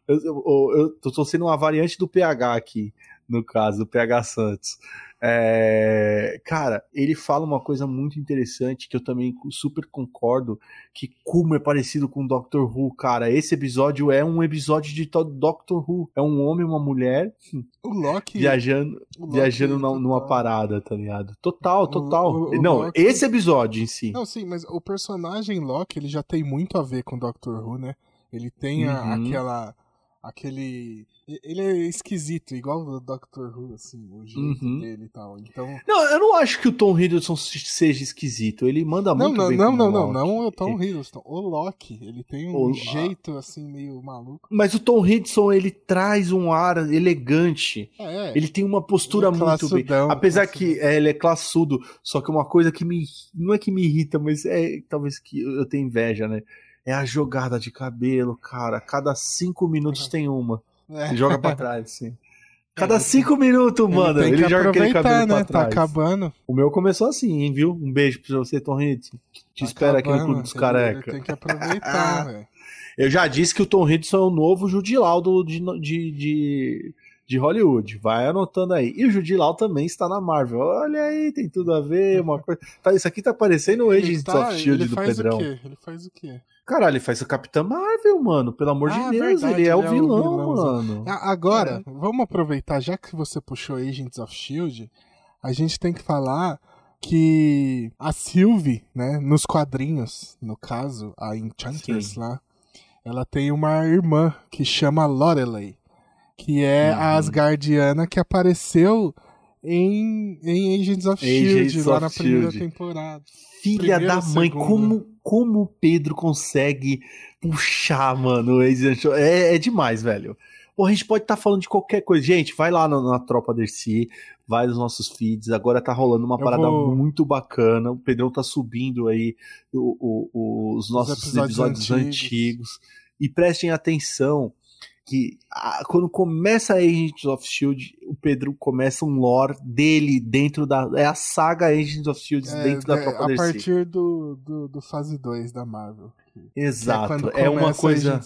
Eu, 0.07 0.17
eu, 0.23 0.45
eu, 0.47 0.99
eu 1.03 1.11
tô 1.11 1.25
sendo 1.25 1.47
uma 1.47 1.57
variante 1.57 1.97
do 1.97 2.07
PH 2.07 2.55
aqui 2.55 2.93
no 3.29 3.43
caso, 3.45 3.79
do 3.79 3.87
PH 3.87 4.23
Santos. 4.23 4.79
É, 5.27 6.39
cara, 6.45 6.85
ele 6.93 7.15
fala 7.15 7.47
uma 7.47 7.59
coisa 7.59 7.87
muito 7.87 8.21
interessante 8.21 8.87
que 8.87 8.95
eu 8.95 9.03
também 9.03 9.35
super 9.51 9.87
concordo, 9.87 10.61
que 10.93 11.15
como 11.25 11.55
é 11.55 11.59
parecido 11.59 12.07
com 12.07 12.27
Doctor 12.27 12.71
Who, 12.71 12.95
cara. 12.95 13.31
Esse 13.31 13.55
episódio 13.55 14.13
é 14.13 14.23
um 14.23 14.43
episódio 14.43 14.95
de 14.95 15.07
Doctor 15.07 15.83
Who. 15.89 16.11
É 16.15 16.21
um 16.21 16.45
homem 16.45 16.67
e 16.67 16.69
uma 16.69 16.79
mulher 16.79 17.35
o 17.83 17.89
Loki, 17.89 18.37
viajando, 18.37 19.01
o 19.19 19.25
Loki 19.25 19.33
viajando 19.33 19.75
é 19.75 19.99
numa 19.99 20.27
parada, 20.27 20.83
tá 20.83 20.95
ligado? 20.95 21.35
Total, 21.41 21.89
total. 21.89 22.31
O, 22.31 22.51
o, 22.51 22.61
não, 22.61 22.83
Loki... 22.83 23.01
esse 23.01 23.25
episódio 23.25 23.83
em 23.83 23.87
si. 23.87 24.11
Não, 24.11 24.27
sim, 24.27 24.45
mas 24.45 24.65
o 24.65 24.79
personagem 24.79 25.59
Loki, 25.59 25.99
ele 25.99 26.09
já 26.09 26.23
tem 26.23 26.45
muito 26.45 26.77
a 26.77 26.83
ver 26.83 27.03
com 27.03 27.19
Doctor 27.19 27.67
Who, 27.67 27.79
né? 27.79 27.95
Ele 28.31 28.51
tem 28.51 28.87
a, 28.87 29.03
uhum. 29.03 29.27
aquela 29.27 29.75
aquele. 30.25 31.07
Ele 31.43 31.61
é 31.61 31.77
esquisito, 31.87 32.55
igual 32.55 32.81
o 32.87 33.01
Doctor 33.01 33.57
Who, 33.57 33.75
assim, 33.75 34.09
o 34.13 34.27
jeito 34.27 34.65
uhum. 34.65 34.81
dele 34.81 35.05
e 35.05 35.09
tal. 35.09 35.39
Então. 35.39 35.67
Não, 35.87 36.11
eu 36.11 36.19
não 36.19 36.35
acho 36.35 36.61
que 36.61 36.69
o 36.69 36.73
Tom 36.73 36.99
Hiddleston 36.99 37.37
seja 37.37 38.03
esquisito. 38.03 38.67
Ele 38.67 38.85
manda 38.85 39.15
não, 39.15 39.29
muito 39.29 39.39
não, 39.39 39.49
bem. 39.49 39.57
Não, 39.57 39.73
não, 39.73 39.91
não, 39.91 40.13
não, 40.13 40.27
não 40.27 40.47
o 40.47 40.53
Tom 40.53 40.83
Hiddleston. 40.83 41.23
O 41.25 41.41
Loki, 41.41 41.99
ele 42.03 42.23
tem 42.25 42.49
um 42.49 42.57
o... 42.57 42.75
jeito 42.75 43.37
assim 43.37 43.67
meio 43.67 44.03
maluco. 44.03 44.49
Mas 44.51 44.75
o 44.75 44.81
Tom 44.81 45.05
Hiddleston, 45.05 45.53
ele 45.53 45.71
traz 45.71 46.33
um 46.33 46.53
ar 46.53 46.77
elegante. 46.93 47.91
É, 47.99 48.37
ele 48.37 48.49
tem 48.49 48.65
uma 48.65 48.83
postura 48.83 49.29
é 49.29 49.31
muito 49.31 49.69
bem. 49.71 49.87
Apesar 50.11 50.47
que 50.47 50.79
é, 50.79 50.97
ele 50.97 51.09
é 51.09 51.15
classudo, 51.15 51.81
só 52.03 52.21
que 52.21 52.31
uma 52.31 52.45
coisa 52.45 52.71
que 52.71 52.85
me. 52.85 53.05
Não 53.35 53.55
é 53.55 53.59
que 53.59 53.71
me 53.71 53.85
irrita, 53.85 54.19
mas 54.19 54.45
é 54.45 54.83
talvez 54.89 55.19
que 55.19 55.41
eu 55.41 55.67
tenha 55.67 55.85
inveja, 55.85 56.29
né? 56.29 56.43
É 56.85 56.93
a 56.93 57.05
jogada 57.05 57.59
de 57.59 57.71
cabelo, 57.71 58.37
cara. 58.37 58.81
Cada 58.81 59.15
cinco 59.15 59.67
minutos 59.67 60.09
tem 60.09 60.29
uma. 60.29 60.63
É. 60.91 61.15
Joga 61.17 61.39
pra 61.39 61.55
trás, 61.57 61.91
sim. 61.91 62.17
Cada 62.75 62.99
cinco 62.99 63.37
minutos, 63.37 63.89
mano, 63.89 64.21
ele, 64.21 64.35
ele 64.35 64.49
joga 64.49 64.71
aquele 64.71 64.93
cabelo 64.93 65.27
né? 65.27 65.27
pra 65.27 65.37
tá 65.37 65.45
trás. 65.45 65.75
Tá 65.75 65.83
acabando. 65.83 66.33
O 66.45 66.53
meu 66.53 66.73
começou 66.73 67.09
assim, 67.09 67.43
hein, 67.43 67.53
viu? 67.53 67.71
Um 67.71 67.93
beijo 67.93 68.21
pra 68.21 68.39
você, 68.39 68.61
Tom 68.61 68.81
Hiddleston. 68.81 69.17
Te 69.33 69.61
tá 69.61 69.65
espera 69.65 69.99
aqui 69.99 70.11
no 70.11 70.25
Clube 70.25 70.43
dos 70.43 70.53
Careca. 70.53 71.13
Tem 71.13 71.23
que 71.23 71.31
aproveitar, 71.31 72.25
velho. 72.27 72.47
Eu 72.99 73.09
já 73.09 73.29
disse 73.29 73.55
que 73.55 73.63
o 73.63 73.67
Tom 73.67 73.89
Hiddleston 73.89 74.17
é 74.17 74.21
o 74.21 74.31
novo 74.31 74.69
Judilau 74.69 75.21
do, 75.21 75.45
de, 75.45 75.61
de, 75.81 76.11
de, 76.11 76.95
de, 77.29 77.39
Hollywood. 77.39 77.97
Vai 77.99 78.27
anotando 78.27 78.75
aí. 78.75 78.93
E 78.97 79.07
o 79.07 79.11
Judilau 79.11 79.55
também 79.55 79.87
está 79.87 80.09
na 80.09 80.21
Marvel. 80.21 80.59
Olha 80.59 81.05
aí, 81.05 81.31
tem 81.31 81.49
tudo 81.49 81.73
a 81.73 81.81
ver, 81.81 82.21
uma 82.21 82.39
coisa... 82.43 82.61
Tá, 82.83 82.93
isso 82.93 83.07
aqui 83.07 83.23
tá 83.23 83.33
parecendo 83.33 83.87
o 83.87 83.91
Agents 83.91 84.25
tá, 84.25 84.49
of 84.49 84.55
S.H.I.E.L.D. 84.57 84.87
do 84.87 84.97
Pedrão. 84.97 85.41
Ele 85.41 85.79
faz 85.81 86.07
o 86.07 86.11
quê? 86.11 86.41
Caralho, 86.67 86.93
ele 86.93 87.01
faz 87.01 87.21
o 87.21 87.27
Capitão 87.27 87.65
Marvel, 87.65 88.23
mano. 88.23 88.53
Pelo 88.53 88.71
amor 88.71 88.91
ah, 88.91 88.95
de 88.95 89.19
Deus, 89.19 89.43
verdade, 89.43 89.61
ele, 89.61 89.69
é, 89.69 89.73
ele 89.73 89.75
o, 89.75 89.91
vilão, 89.91 90.17
é 90.17 90.21
o 90.21 90.55
vilão, 90.55 90.83
mano. 90.83 91.05
Agora, 91.07 91.83
é. 91.87 91.91
vamos 91.91 92.23
aproveitar, 92.23 92.81
já 92.81 92.97
que 92.97 93.15
você 93.15 93.41
puxou 93.41 93.77
Agents 93.77 94.19
of 94.19 94.33
Shield, 94.33 94.91
a 95.43 95.53
gente 95.53 95.79
tem 95.79 95.93
que 95.93 96.03
falar 96.03 96.59
que 97.03 97.93
a 97.99 98.13
Sylvie, 98.13 98.83
né, 98.95 99.19
nos 99.19 99.45
quadrinhos, 99.45 100.39
no 100.41 100.57
caso, 100.57 101.13
a 101.19 101.37
Enchantress 101.37 102.15
Sim. 102.15 102.21
lá, 102.21 102.41
ela 103.05 103.27
tem 103.27 103.53
uma 103.53 103.85
irmã 103.85 104.35
que 104.51 104.65
chama 104.65 105.05
Lorelei, 105.05 105.77
que 106.35 106.65
é 106.65 106.93
uhum. 106.93 106.99
a 106.99 107.15
Asgardiana 107.17 108.07
que 108.07 108.19
apareceu 108.19 109.15
em, 109.65 110.39
em 110.43 110.81
Agents 110.81 111.07
of 111.07 111.25
Agents 111.25 111.73
Shield, 111.73 111.81
of 111.81 111.89
lá 111.89 112.01
na 112.01 112.11
primeira 112.11 112.51
Shield. 112.51 112.71
temporada. 112.71 113.25
Filha 113.63 113.97
Primeira, 113.97 114.21
da 114.21 114.27
mãe, 114.29 114.51
como, 114.51 115.07
como 115.23 115.63
o 115.63 115.67
Pedro 115.67 116.15
consegue 116.15 117.01
puxar, 117.41 118.15
mano, 118.15 118.63
é, 118.63 119.55
é 119.55 119.59
demais, 119.59 120.03
velho. 120.03 120.37
Pô, 120.77 120.87
a 120.87 120.91
gente 120.91 121.05
pode 121.05 121.25
estar 121.25 121.37
tá 121.37 121.43
falando 121.43 121.63
de 121.63 121.69
qualquer 121.69 122.01
coisa. 122.03 122.25
Gente, 122.25 122.55
vai 122.55 122.71
lá 122.71 122.87
na, 122.89 123.01
na 123.01 123.19
Tropa 123.21 123.55
Dercy, 123.55 124.09
vai 124.47 124.67
nos 124.67 124.77
nossos 124.77 125.09
feeds. 125.09 125.51
Agora 125.51 125.81
tá 125.81 125.93
rolando 125.93 126.27
uma 126.27 126.35
eu 126.35 126.45
parada 126.45 126.69
vou... 126.69 126.95
muito 126.95 127.25
bacana. 127.25 127.93
O 127.93 127.97
Pedrão 127.97 128.31
tá 128.31 128.43
subindo 128.43 129.09
aí 129.09 129.37
o, 129.73 130.31
o, 130.33 130.77
os 130.77 130.91
nossos 130.91 131.19
os 131.19 131.25
episódios, 131.25 131.51
episódios 131.51 131.91
antigos. 131.91 132.25
antigos. 132.25 132.81
E 133.21 133.29
prestem 133.29 133.71
atenção 133.71 134.53
que 135.05 135.39
a, 135.51 135.83
quando 135.87 136.09
começa 136.09 136.75
Agents 136.75 137.25
of 137.25 137.47
Shield, 137.47 137.95
o 138.07 138.15
Pedro 138.15 138.55
começa 138.59 139.05
um 139.05 139.19
lore 139.19 139.57
dele 139.63 140.19
dentro 140.19 140.67
da. 140.67 140.89
É 140.97 141.05
a 141.05 141.15
saga 141.15 141.67
Agents 141.67 142.07
of 142.07 142.19
Shield 142.19 142.49
é, 142.49 142.63
dentro 142.65 142.87
da 142.87 143.01
Tropa 143.01 143.33
A 143.33 143.37
partir 143.37 143.85
do, 143.85 144.39
do, 144.43 144.69
do 144.69 144.81
fase 144.81 145.19
2 145.19 145.53
da 145.53 145.65
Marvel. 145.65 146.11
Exato. 146.57 147.31
É, 147.35 147.43
é 147.43 147.51
uma 147.51 147.75
coisa. 147.75 148.21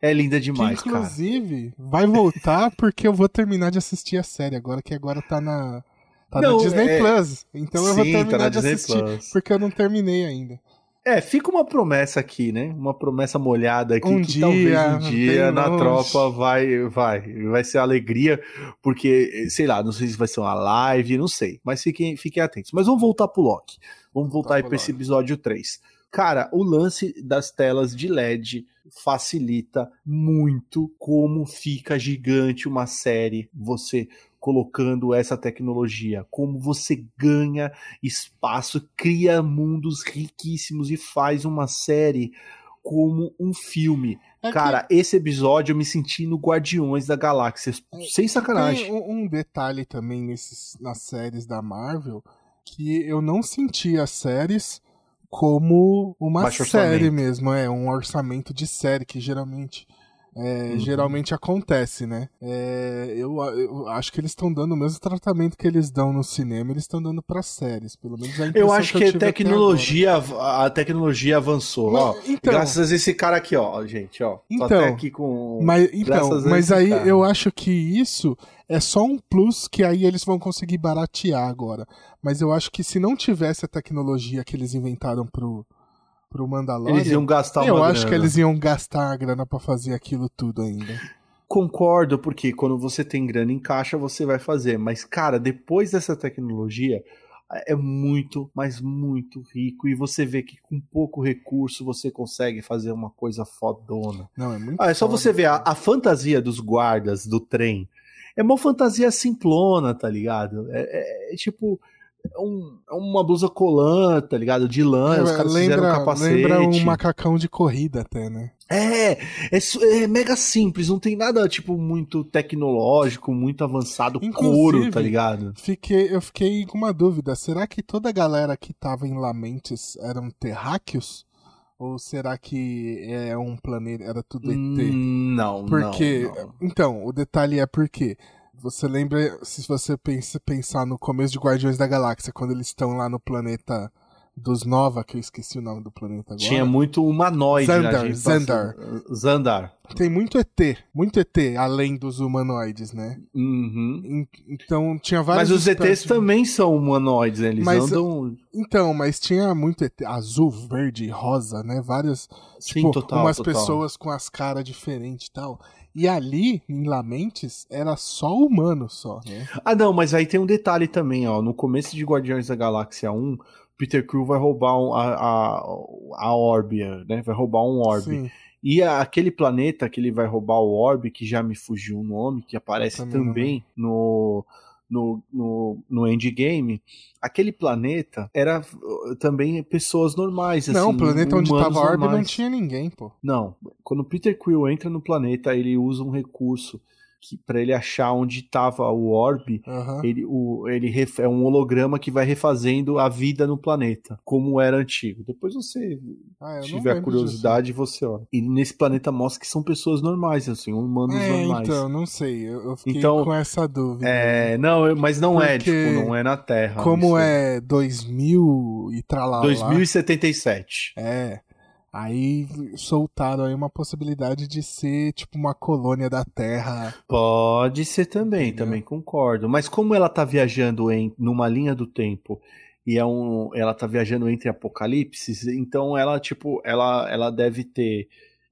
É 0.00 0.12
linda 0.12 0.38
demais, 0.38 0.80
que, 0.80 0.88
inclusive, 0.88 1.72
cara. 1.76 1.88
vai 1.90 2.06
voltar 2.06 2.70
porque 2.76 3.08
eu 3.08 3.12
vou 3.12 3.28
terminar 3.28 3.70
de 3.70 3.78
assistir 3.78 4.16
a 4.16 4.22
série 4.22 4.54
agora, 4.54 4.80
que 4.80 4.94
agora 4.94 5.20
tá 5.20 5.40
na. 5.40 5.82
Tá 6.30 6.40
não, 6.40 6.58
na 6.58 6.62
Disney 6.62 6.88
é... 6.88 6.98
Plus. 6.98 7.46
Então 7.52 7.82
Sim, 7.82 7.88
eu 7.88 7.94
vou 7.94 8.04
tá 8.04 8.10
terminar 8.12 8.38
tá 8.38 8.48
de 8.48 8.54
Disney 8.54 8.72
assistir. 8.74 9.02
Plus. 9.02 9.30
Porque 9.30 9.52
eu 9.52 9.58
não 9.58 9.70
terminei 9.70 10.24
ainda. 10.24 10.60
É, 11.08 11.22
fica 11.22 11.50
uma 11.50 11.64
promessa 11.64 12.20
aqui, 12.20 12.52
né? 12.52 12.66
Uma 12.76 12.92
promessa 12.92 13.38
molhada 13.38 13.96
aqui 13.96 14.06
um 14.06 14.20
que 14.20 14.26
dia, 14.26 14.40
talvez 14.42 14.78
um 14.78 14.98
dia 15.10 15.50
na 15.50 15.66
longe. 15.66 15.82
tropa 15.82 16.30
vai, 16.30 16.80
vai, 16.86 17.20
vai 17.44 17.64
ser 17.64 17.78
alegria, 17.78 18.38
porque, 18.82 19.48
sei 19.48 19.66
lá, 19.66 19.82
não 19.82 19.90
sei 19.90 20.06
se 20.06 20.18
vai 20.18 20.28
ser 20.28 20.40
uma 20.40 20.52
live, 20.52 21.16
não 21.16 21.26
sei, 21.26 21.60
mas 21.64 21.82
fiquem, 21.82 22.14
fiquem 22.14 22.42
atentos. 22.42 22.72
Mas 22.72 22.84
vamos 22.84 23.00
voltar 23.00 23.26
pro 23.26 23.40
Loki. 23.40 23.78
Vamos 24.12 24.30
voltar 24.30 24.56
aí 24.56 24.62
para 24.62 24.76
esse 24.76 24.90
episódio 24.90 25.38
3. 25.38 25.80
Cara, 26.10 26.50
o 26.52 26.62
lance 26.62 27.14
das 27.22 27.50
telas 27.50 27.96
de 27.96 28.06
LED 28.06 28.66
facilita 28.90 29.90
muito 30.04 30.92
como 30.98 31.46
fica 31.46 31.98
gigante 31.98 32.68
uma 32.68 32.86
série. 32.86 33.48
Você 33.54 34.08
colocando 34.38 35.12
essa 35.12 35.36
tecnologia, 35.36 36.26
como 36.30 36.58
você 36.58 37.04
ganha 37.16 37.72
espaço, 38.02 38.88
cria 38.96 39.42
mundos 39.42 40.02
riquíssimos 40.02 40.90
e 40.90 40.96
faz 40.96 41.44
uma 41.44 41.66
série 41.66 42.32
como 42.82 43.34
um 43.38 43.52
filme. 43.52 44.18
É 44.42 44.50
Cara, 44.52 44.84
que... 44.84 44.94
esse 44.94 45.16
episódio 45.16 45.72
eu 45.72 45.76
me 45.76 45.84
senti 45.84 46.26
no 46.26 46.36
Guardiões 46.36 47.06
da 47.06 47.16
Galáxia, 47.16 47.74
é, 47.92 48.00
sem 48.04 48.28
sacanagem. 48.28 48.84
Tem 48.84 48.94
um, 48.94 49.22
um 49.22 49.26
detalhe 49.26 49.84
também 49.84 50.22
nesses, 50.22 50.76
nas 50.80 51.02
séries 51.02 51.44
da 51.44 51.60
Marvel 51.60 52.22
que 52.64 53.02
eu 53.06 53.20
não 53.20 53.42
senti 53.42 53.98
as 53.98 54.10
séries 54.10 54.80
como 55.30 56.16
uma 56.18 56.42
Baixo 56.42 56.64
série 56.64 57.04
orçamento. 57.04 57.14
mesmo, 57.14 57.52
é 57.52 57.68
um 57.68 57.88
orçamento 57.88 58.54
de 58.54 58.66
série 58.66 59.04
que 59.04 59.20
geralmente 59.20 59.86
é, 60.40 60.70
uhum. 60.72 60.78
geralmente 60.78 61.34
acontece, 61.34 62.06
né? 62.06 62.28
É, 62.40 63.12
eu, 63.16 63.42
eu, 63.42 63.88
acho 63.88 64.12
que 64.12 64.20
eles 64.20 64.30
estão 64.30 64.52
dando 64.52 64.72
o 64.72 64.76
mesmo 64.76 65.00
tratamento 65.00 65.58
que 65.58 65.66
eles 65.66 65.90
dão 65.90 66.12
no 66.12 66.22
cinema, 66.22 66.70
eles 66.70 66.84
estão 66.84 67.02
dando 67.02 67.20
para 67.20 67.42
séries, 67.42 67.96
pelo 67.96 68.16
menos 68.16 68.40
a 68.40 68.46
Eu 68.54 68.72
acho 68.72 68.92
que, 68.92 69.10
que 69.10 69.16
a 69.16 69.18
tecnologia, 69.18 70.16
a 70.16 70.70
tecnologia 70.70 71.38
avançou, 71.38 71.90
mas, 71.90 72.02
ó. 72.02 72.16
Então, 72.24 72.52
graças 72.52 72.92
a 72.92 72.94
esse 72.94 73.12
cara 73.14 73.36
aqui, 73.36 73.56
ó, 73.56 73.84
gente, 73.84 74.22
ó. 74.22 74.38
Então, 74.48 74.84
aqui 74.84 75.10
com 75.10 75.60
Mas 75.60 75.90
então, 75.92 76.40
mas 76.42 76.70
aí 76.70 76.90
cara. 76.90 77.08
eu 77.08 77.24
acho 77.24 77.50
que 77.50 77.72
isso 77.72 78.38
é 78.68 78.78
só 78.78 79.02
um 79.02 79.18
plus 79.18 79.66
que 79.66 79.82
aí 79.82 80.04
eles 80.04 80.24
vão 80.24 80.38
conseguir 80.38 80.78
baratear 80.78 81.48
agora. 81.48 81.84
Mas 82.22 82.40
eu 82.40 82.52
acho 82.52 82.70
que 82.70 82.84
se 82.84 83.00
não 83.00 83.16
tivesse 83.16 83.64
a 83.64 83.68
tecnologia 83.68 84.44
que 84.44 84.54
eles 84.54 84.74
inventaram 84.74 85.26
pro 85.26 85.66
pro 86.28 86.46
Mandalorian. 86.46 86.96
Eles 86.96 87.08
iam 87.08 87.24
gastar 87.24 87.66
Eu 87.66 87.76
grana. 87.76 87.90
acho 87.90 88.06
que 88.06 88.14
eles 88.14 88.36
iam 88.36 88.58
gastar 88.58 89.12
a 89.12 89.16
grana 89.16 89.46
para 89.46 89.58
fazer 89.58 89.94
aquilo 89.94 90.28
tudo 90.28 90.62
ainda. 90.62 91.00
Concordo, 91.46 92.18
porque 92.18 92.52
quando 92.52 92.78
você 92.78 93.02
tem 93.02 93.26
grana 93.26 93.52
em 93.52 93.58
caixa, 93.58 93.96
você 93.96 94.26
vai 94.26 94.38
fazer. 94.38 94.78
Mas, 94.78 95.04
cara, 95.04 95.38
depois 95.38 95.92
dessa 95.92 96.14
tecnologia, 96.14 97.02
é 97.66 97.74
muito, 97.74 98.50
mas 98.54 98.80
muito 98.80 99.42
rico. 99.54 99.88
E 99.88 99.94
você 99.94 100.26
vê 100.26 100.42
que 100.42 100.58
com 100.60 100.78
pouco 100.78 101.22
recurso 101.22 101.84
você 101.84 102.10
consegue 102.10 102.60
fazer 102.60 102.92
uma 102.92 103.10
coisa 103.10 103.44
fodona. 103.44 104.28
Não, 104.36 104.52
é 104.52 104.58
muito 104.58 104.80
ah, 104.80 104.90
É 104.90 104.94
só 104.94 105.06
você 105.06 105.32
ver 105.32 105.46
a, 105.46 105.62
a, 105.64 105.74
fantasia 105.74 106.42
dos 106.42 106.60
guardas 106.60 107.26
do 107.26 107.40
trem. 107.40 107.88
É 108.36 108.42
uma 108.42 108.58
fantasia 108.58 109.10
simplona, 109.10 109.94
tá 109.94 110.08
ligado? 110.08 110.70
É, 110.70 110.80
é, 110.80 111.34
é 111.34 111.36
tipo 111.36 111.80
é 112.24 112.40
um, 112.40 112.78
é 112.90 112.94
uma 112.94 113.24
blusa 113.24 113.48
colã, 113.48 114.20
tá 114.20 114.36
ligado? 114.36 114.68
De 114.68 114.82
lã, 114.82 115.16
é, 115.16 115.22
os 115.22 115.32
caras 115.32 115.52
lembra, 115.52 115.76
fizeram 115.76 115.92
um 115.92 115.98
capacete. 115.98 116.34
Lembra 116.34 116.60
um 116.60 116.84
macacão 116.84 117.36
de 117.36 117.48
corrida 117.48 118.02
até, 118.02 118.28
né? 118.28 118.52
É, 118.70 119.12
é, 119.12 119.58
é, 120.02 120.06
mega 120.06 120.36
simples, 120.36 120.88
não 120.88 120.98
tem 120.98 121.16
nada, 121.16 121.48
tipo, 121.48 121.78
muito 121.78 122.22
tecnológico, 122.22 123.32
muito 123.32 123.64
avançado, 123.64 124.20
Inclusive, 124.22 124.56
couro, 124.56 124.90
tá 124.90 125.00
ligado? 125.00 125.54
Fiquei, 125.56 126.14
eu 126.14 126.20
fiquei 126.20 126.66
com 126.66 126.76
uma 126.76 126.92
dúvida, 126.92 127.34
será 127.34 127.66
que 127.66 127.82
toda 127.82 128.10
a 128.10 128.12
galera 128.12 128.56
que 128.56 128.74
tava 128.74 129.06
em 129.06 129.16
Lamentes 129.18 129.96
eram 129.96 130.30
terráqueos? 130.30 131.26
Ou 131.78 131.96
será 131.96 132.36
que 132.36 133.06
é 133.08 133.38
um 133.38 133.56
planeta, 133.56 134.02
era 134.02 134.20
tudo 134.20 134.50
ET? 134.50 134.58
Hum, 134.58 135.34
não, 135.36 135.64
porque, 135.64 136.24
não, 136.24 136.34
não. 136.34 136.54
Então, 136.60 137.06
o 137.06 137.12
detalhe 137.12 137.60
é 137.60 137.66
porque 137.66 138.18
você 138.60 138.86
lembra, 138.88 139.38
se 139.42 139.66
você 139.66 139.96
pensa, 139.96 140.40
pensar 140.40 140.86
no 140.86 140.98
começo 140.98 141.32
de 141.32 141.38
Guardiões 141.38 141.78
da 141.78 141.86
Galáxia, 141.86 142.32
quando 142.32 142.52
eles 142.52 142.68
estão 142.68 142.96
lá 142.96 143.08
no 143.08 143.20
planeta 143.20 143.90
dos 144.38 144.64
Nova, 144.64 145.04
que 145.04 145.16
eu 145.16 145.20
esqueci 145.20 145.58
o 145.58 145.62
nome 145.62 145.82
do 145.82 145.90
planeta 145.90 146.34
agora. 146.34 146.48
Tinha 146.48 146.64
muito 146.64 147.04
humanoide. 147.04 147.68
Né, 147.68 147.82
Zandar, 147.82 148.14
Zandar. 148.14 148.76
Zandar. 149.12 149.74
Tem 149.96 150.08
muito 150.08 150.38
ET, 150.38 150.78
muito 150.94 151.18
ET, 151.18 151.36
além 151.58 151.96
dos 151.96 152.20
humanoides, 152.20 152.92
né? 152.92 153.18
Uhum. 153.34 154.26
Então 154.48 154.98
tinha 154.98 155.22
vários. 155.22 155.50
Mas 155.50 155.58
os 155.58 155.66
ETs 155.66 156.02
de... 156.02 156.08
também 156.08 156.44
são 156.44 156.74
humanoides, 156.76 157.40
né? 157.40 157.48
Eles 157.48 157.64
mas, 157.64 157.84
andam. 157.84 158.36
Então, 158.54 158.94
mas 158.94 159.18
tinha 159.18 159.54
muito 159.54 159.84
ET, 159.84 160.02
azul, 160.06 160.50
verde, 160.50 161.08
rosa, 161.08 161.62
né? 161.62 161.80
Várias. 161.80 162.28
Sim, 162.60 162.74
tipo, 162.74 162.90
total, 162.92 163.24
umas 163.24 163.36
total. 163.36 163.54
pessoas 163.54 163.96
com 163.96 164.10
as 164.10 164.28
caras 164.28 164.64
diferentes 164.64 165.26
e 165.28 165.32
tal. 165.32 165.60
E 165.94 166.06
ali, 166.06 166.62
em 166.68 166.84
Lamentes, 166.84 167.66
era 167.70 167.96
só 167.96 168.36
humano 168.36 168.88
só, 168.88 169.20
né? 169.26 169.48
Ah, 169.64 169.74
não, 169.74 169.92
mas 169.92 170.14
aí 170.14 170.26
tem 170.26 170.38
um 170.38 170.46
detalhe 170.46 170.86
também, 170.86 171.26
ó. 171.26 171.42
No 171.42 171.52
começo 171.52 171.96
de 171.96 172.04
Guardiões 172.04 172.46
da 172.48 172.54
Galáxia 172.54 173.10
1, 173.10 173.36
Peter 173.76 174.06
Crew 174.06 174.24
vai 174.24 174.38
roubar 174.38 174.78
um, 174.78 174.92
a, 174.92 175.14
a, 175.14 175.58
a 176.16 176.36
Orbia, 176.36 177.04
né? 177.08 177.22
Vai 177.22 177.34
roubar 177.34 177.62
um 177.62 177.80
Orb. 177.80 178.04
Sim. 178.04 178.30
E 178.62 178.82
a, 178.82 179.00
aquele 179.00 179.30
planeta 179.30 179.88
que 179.88 180.00
ele 180.00 180.10
vai 180.10 180.26
roubar 180.26 180.60
o 180.60 180.72
Orb, 180.72 181.10
que 181.10 181.24
já 181.24 181.42
me 181.42 181.54
fugiu 181.54 182.00
o 182.00 182.04
nome, 182.04 182.42
que 182.42 182.56
aparece 182.56 182.98
também, 182.98 183.12
também 183.12 183.64
no 183.76 184.44
no, 184.88 185.22
no, 185.32 185.78
no 185.88 186.08
endgame, 186.08 186.82
aquele 187.20 187.52
planeta 187.52 188.30
era 188.32 188.60
uh, 188.60 189.16
também 189.16 189.62
pessoas 189.62 190.16
normais. 190.16 190.66
Não, 190.68 190.88
assim, 190.88 190.96
o 190.96 190.98
planeta 190.98 191.36
onde 191.36 191.50
tava 191.50 191.78
a 191.78 191.82
Orbe 191.82 192.08
não 192.08 192.22
tinha 192.22 192.48
ninguém, 192.48 192.88
pô. 192.88 193.12
Não, 193.22 193.54
quando 193.82 194.04
Peter 194.04 194.38
Quill 194.38 194.68
entra 194.68 194.88
no 194.88 195.00
planeta, 195.00 195.54
ele 195.54 195.76
usa 195.76 196.02
um 196.02 196.10
recurso 196.10 196.80
que 197.20 197.36
para 197.36 197.60
ele 197.60 197.72
achar 197.72 198.12
onde 198.12 198.40
estava 198.40 198.88
o 198.90 199.10
orb, 199.10 199.62
uhum. 199.66 200.04
ele, 200.04 200.24
o, 200.24 200.68
ele 200.68 200.88
ref, 200.88 201.18
é 201.18 201.28
um 201.28 201.44
holograma 201.44 201.98
que 201.98 202.10
vai 202.10 202.24
refazendo 202.24 202.98
a 202.98 203.08
vida 203.08 203.46
no 203.46 203.56
planeta, 203.56 204.18
como 204.24 204.60
era 204.60 204.76
antigo. 204.76 205.24
Depois 205.26 205.54
você 205.54 205.98
ah, 206.40 206.60
tiver 206.62 207.00
curiosidade, 207.02 207.68
disso. 207.68 207.78
você 207.78 208.06
olha. 208.06 208.26
E 208.32 208.40
nesse 208.40 208.74
planeta 208.74 209.10
mostra 209.10 209.40
que 209.40 209.46
são 209.46 209.62
pessoas 209.62 210.00
normais, 210.00 210.48
assim, 210.48 210.72
humanos 210.72 211.16
é, 211.16 211.28
normais. 211.28 211.68
Então, 211.68 211.88
não 211.88 212.06
sei, 212.06 212.48
eu, 212.48 212.70
eu 212.70 212.76
fiquei 212.76 212.98
então, 212.98 213.24
com 213.24 213.34
essa 213.34 213.66
dúvida. 213.66 214.08
É, 214.08 214.56
não, 214.58 214.94
mas 214.94 215.20
não 215.20 215.40
é, 215.40 215.56
Porque 215.56 215.70
é, 215.70 215.88
tipo, 215.88 216.04
não 216.04 216.14
é 216.14 216.22
na 216.22 216.36
Terra. 216.36 216.82
Como 216.82 217.18
é 217.18 217.60
2000 217.60 218.90
e 218.92 219.02
tralá 219.02 219.40
2077. 219.40 220.92
É. 220.96 221.40
Aí 221.92 222.46
soltaram 222.76 223.44
aí 223.44 223.54
uma 223.54 223.70
possibilidade 223.70 224.46
de 224.46 224.62
ser 224.62 225.12
tipo 225.12 225.38
uma 225.38 225.54
colônia 225.54 226.10
da 226.10 226.24
Terra. 226.24 226.94
Pode 227.08 227.84
ser 227.84 228.06
também, 228.06 228.48
Entendeu? 228.48 228.66
também 228.66 228.82
concordo. 228.82 229.48
Mas 229.48 229.68
como 229.68 229.94
ela 229.94 230.08
tá 230.08 230.24
viajando 230.24 230.90
em 230.90 231.12
numa 231.18 231.48
linha 231.48 231.74
do 231.74 231.86
tempo 231.86 232.40
e 232.86 232.98
é 232.98 233.04
um, 233.04 233.50
ela 233.54 233.74
tá 233.74 233.86
viajando 233.86 234.28
entre 234.28 234.48
apocalipses, 234.48 235.46
então 235.46 235.96
ela 235.96 236.20
tipo, 236.20 236.60
ela 236.64 237.10
ela 237.10 237.30
deve 237.30 237.64
ter 237.64 238.08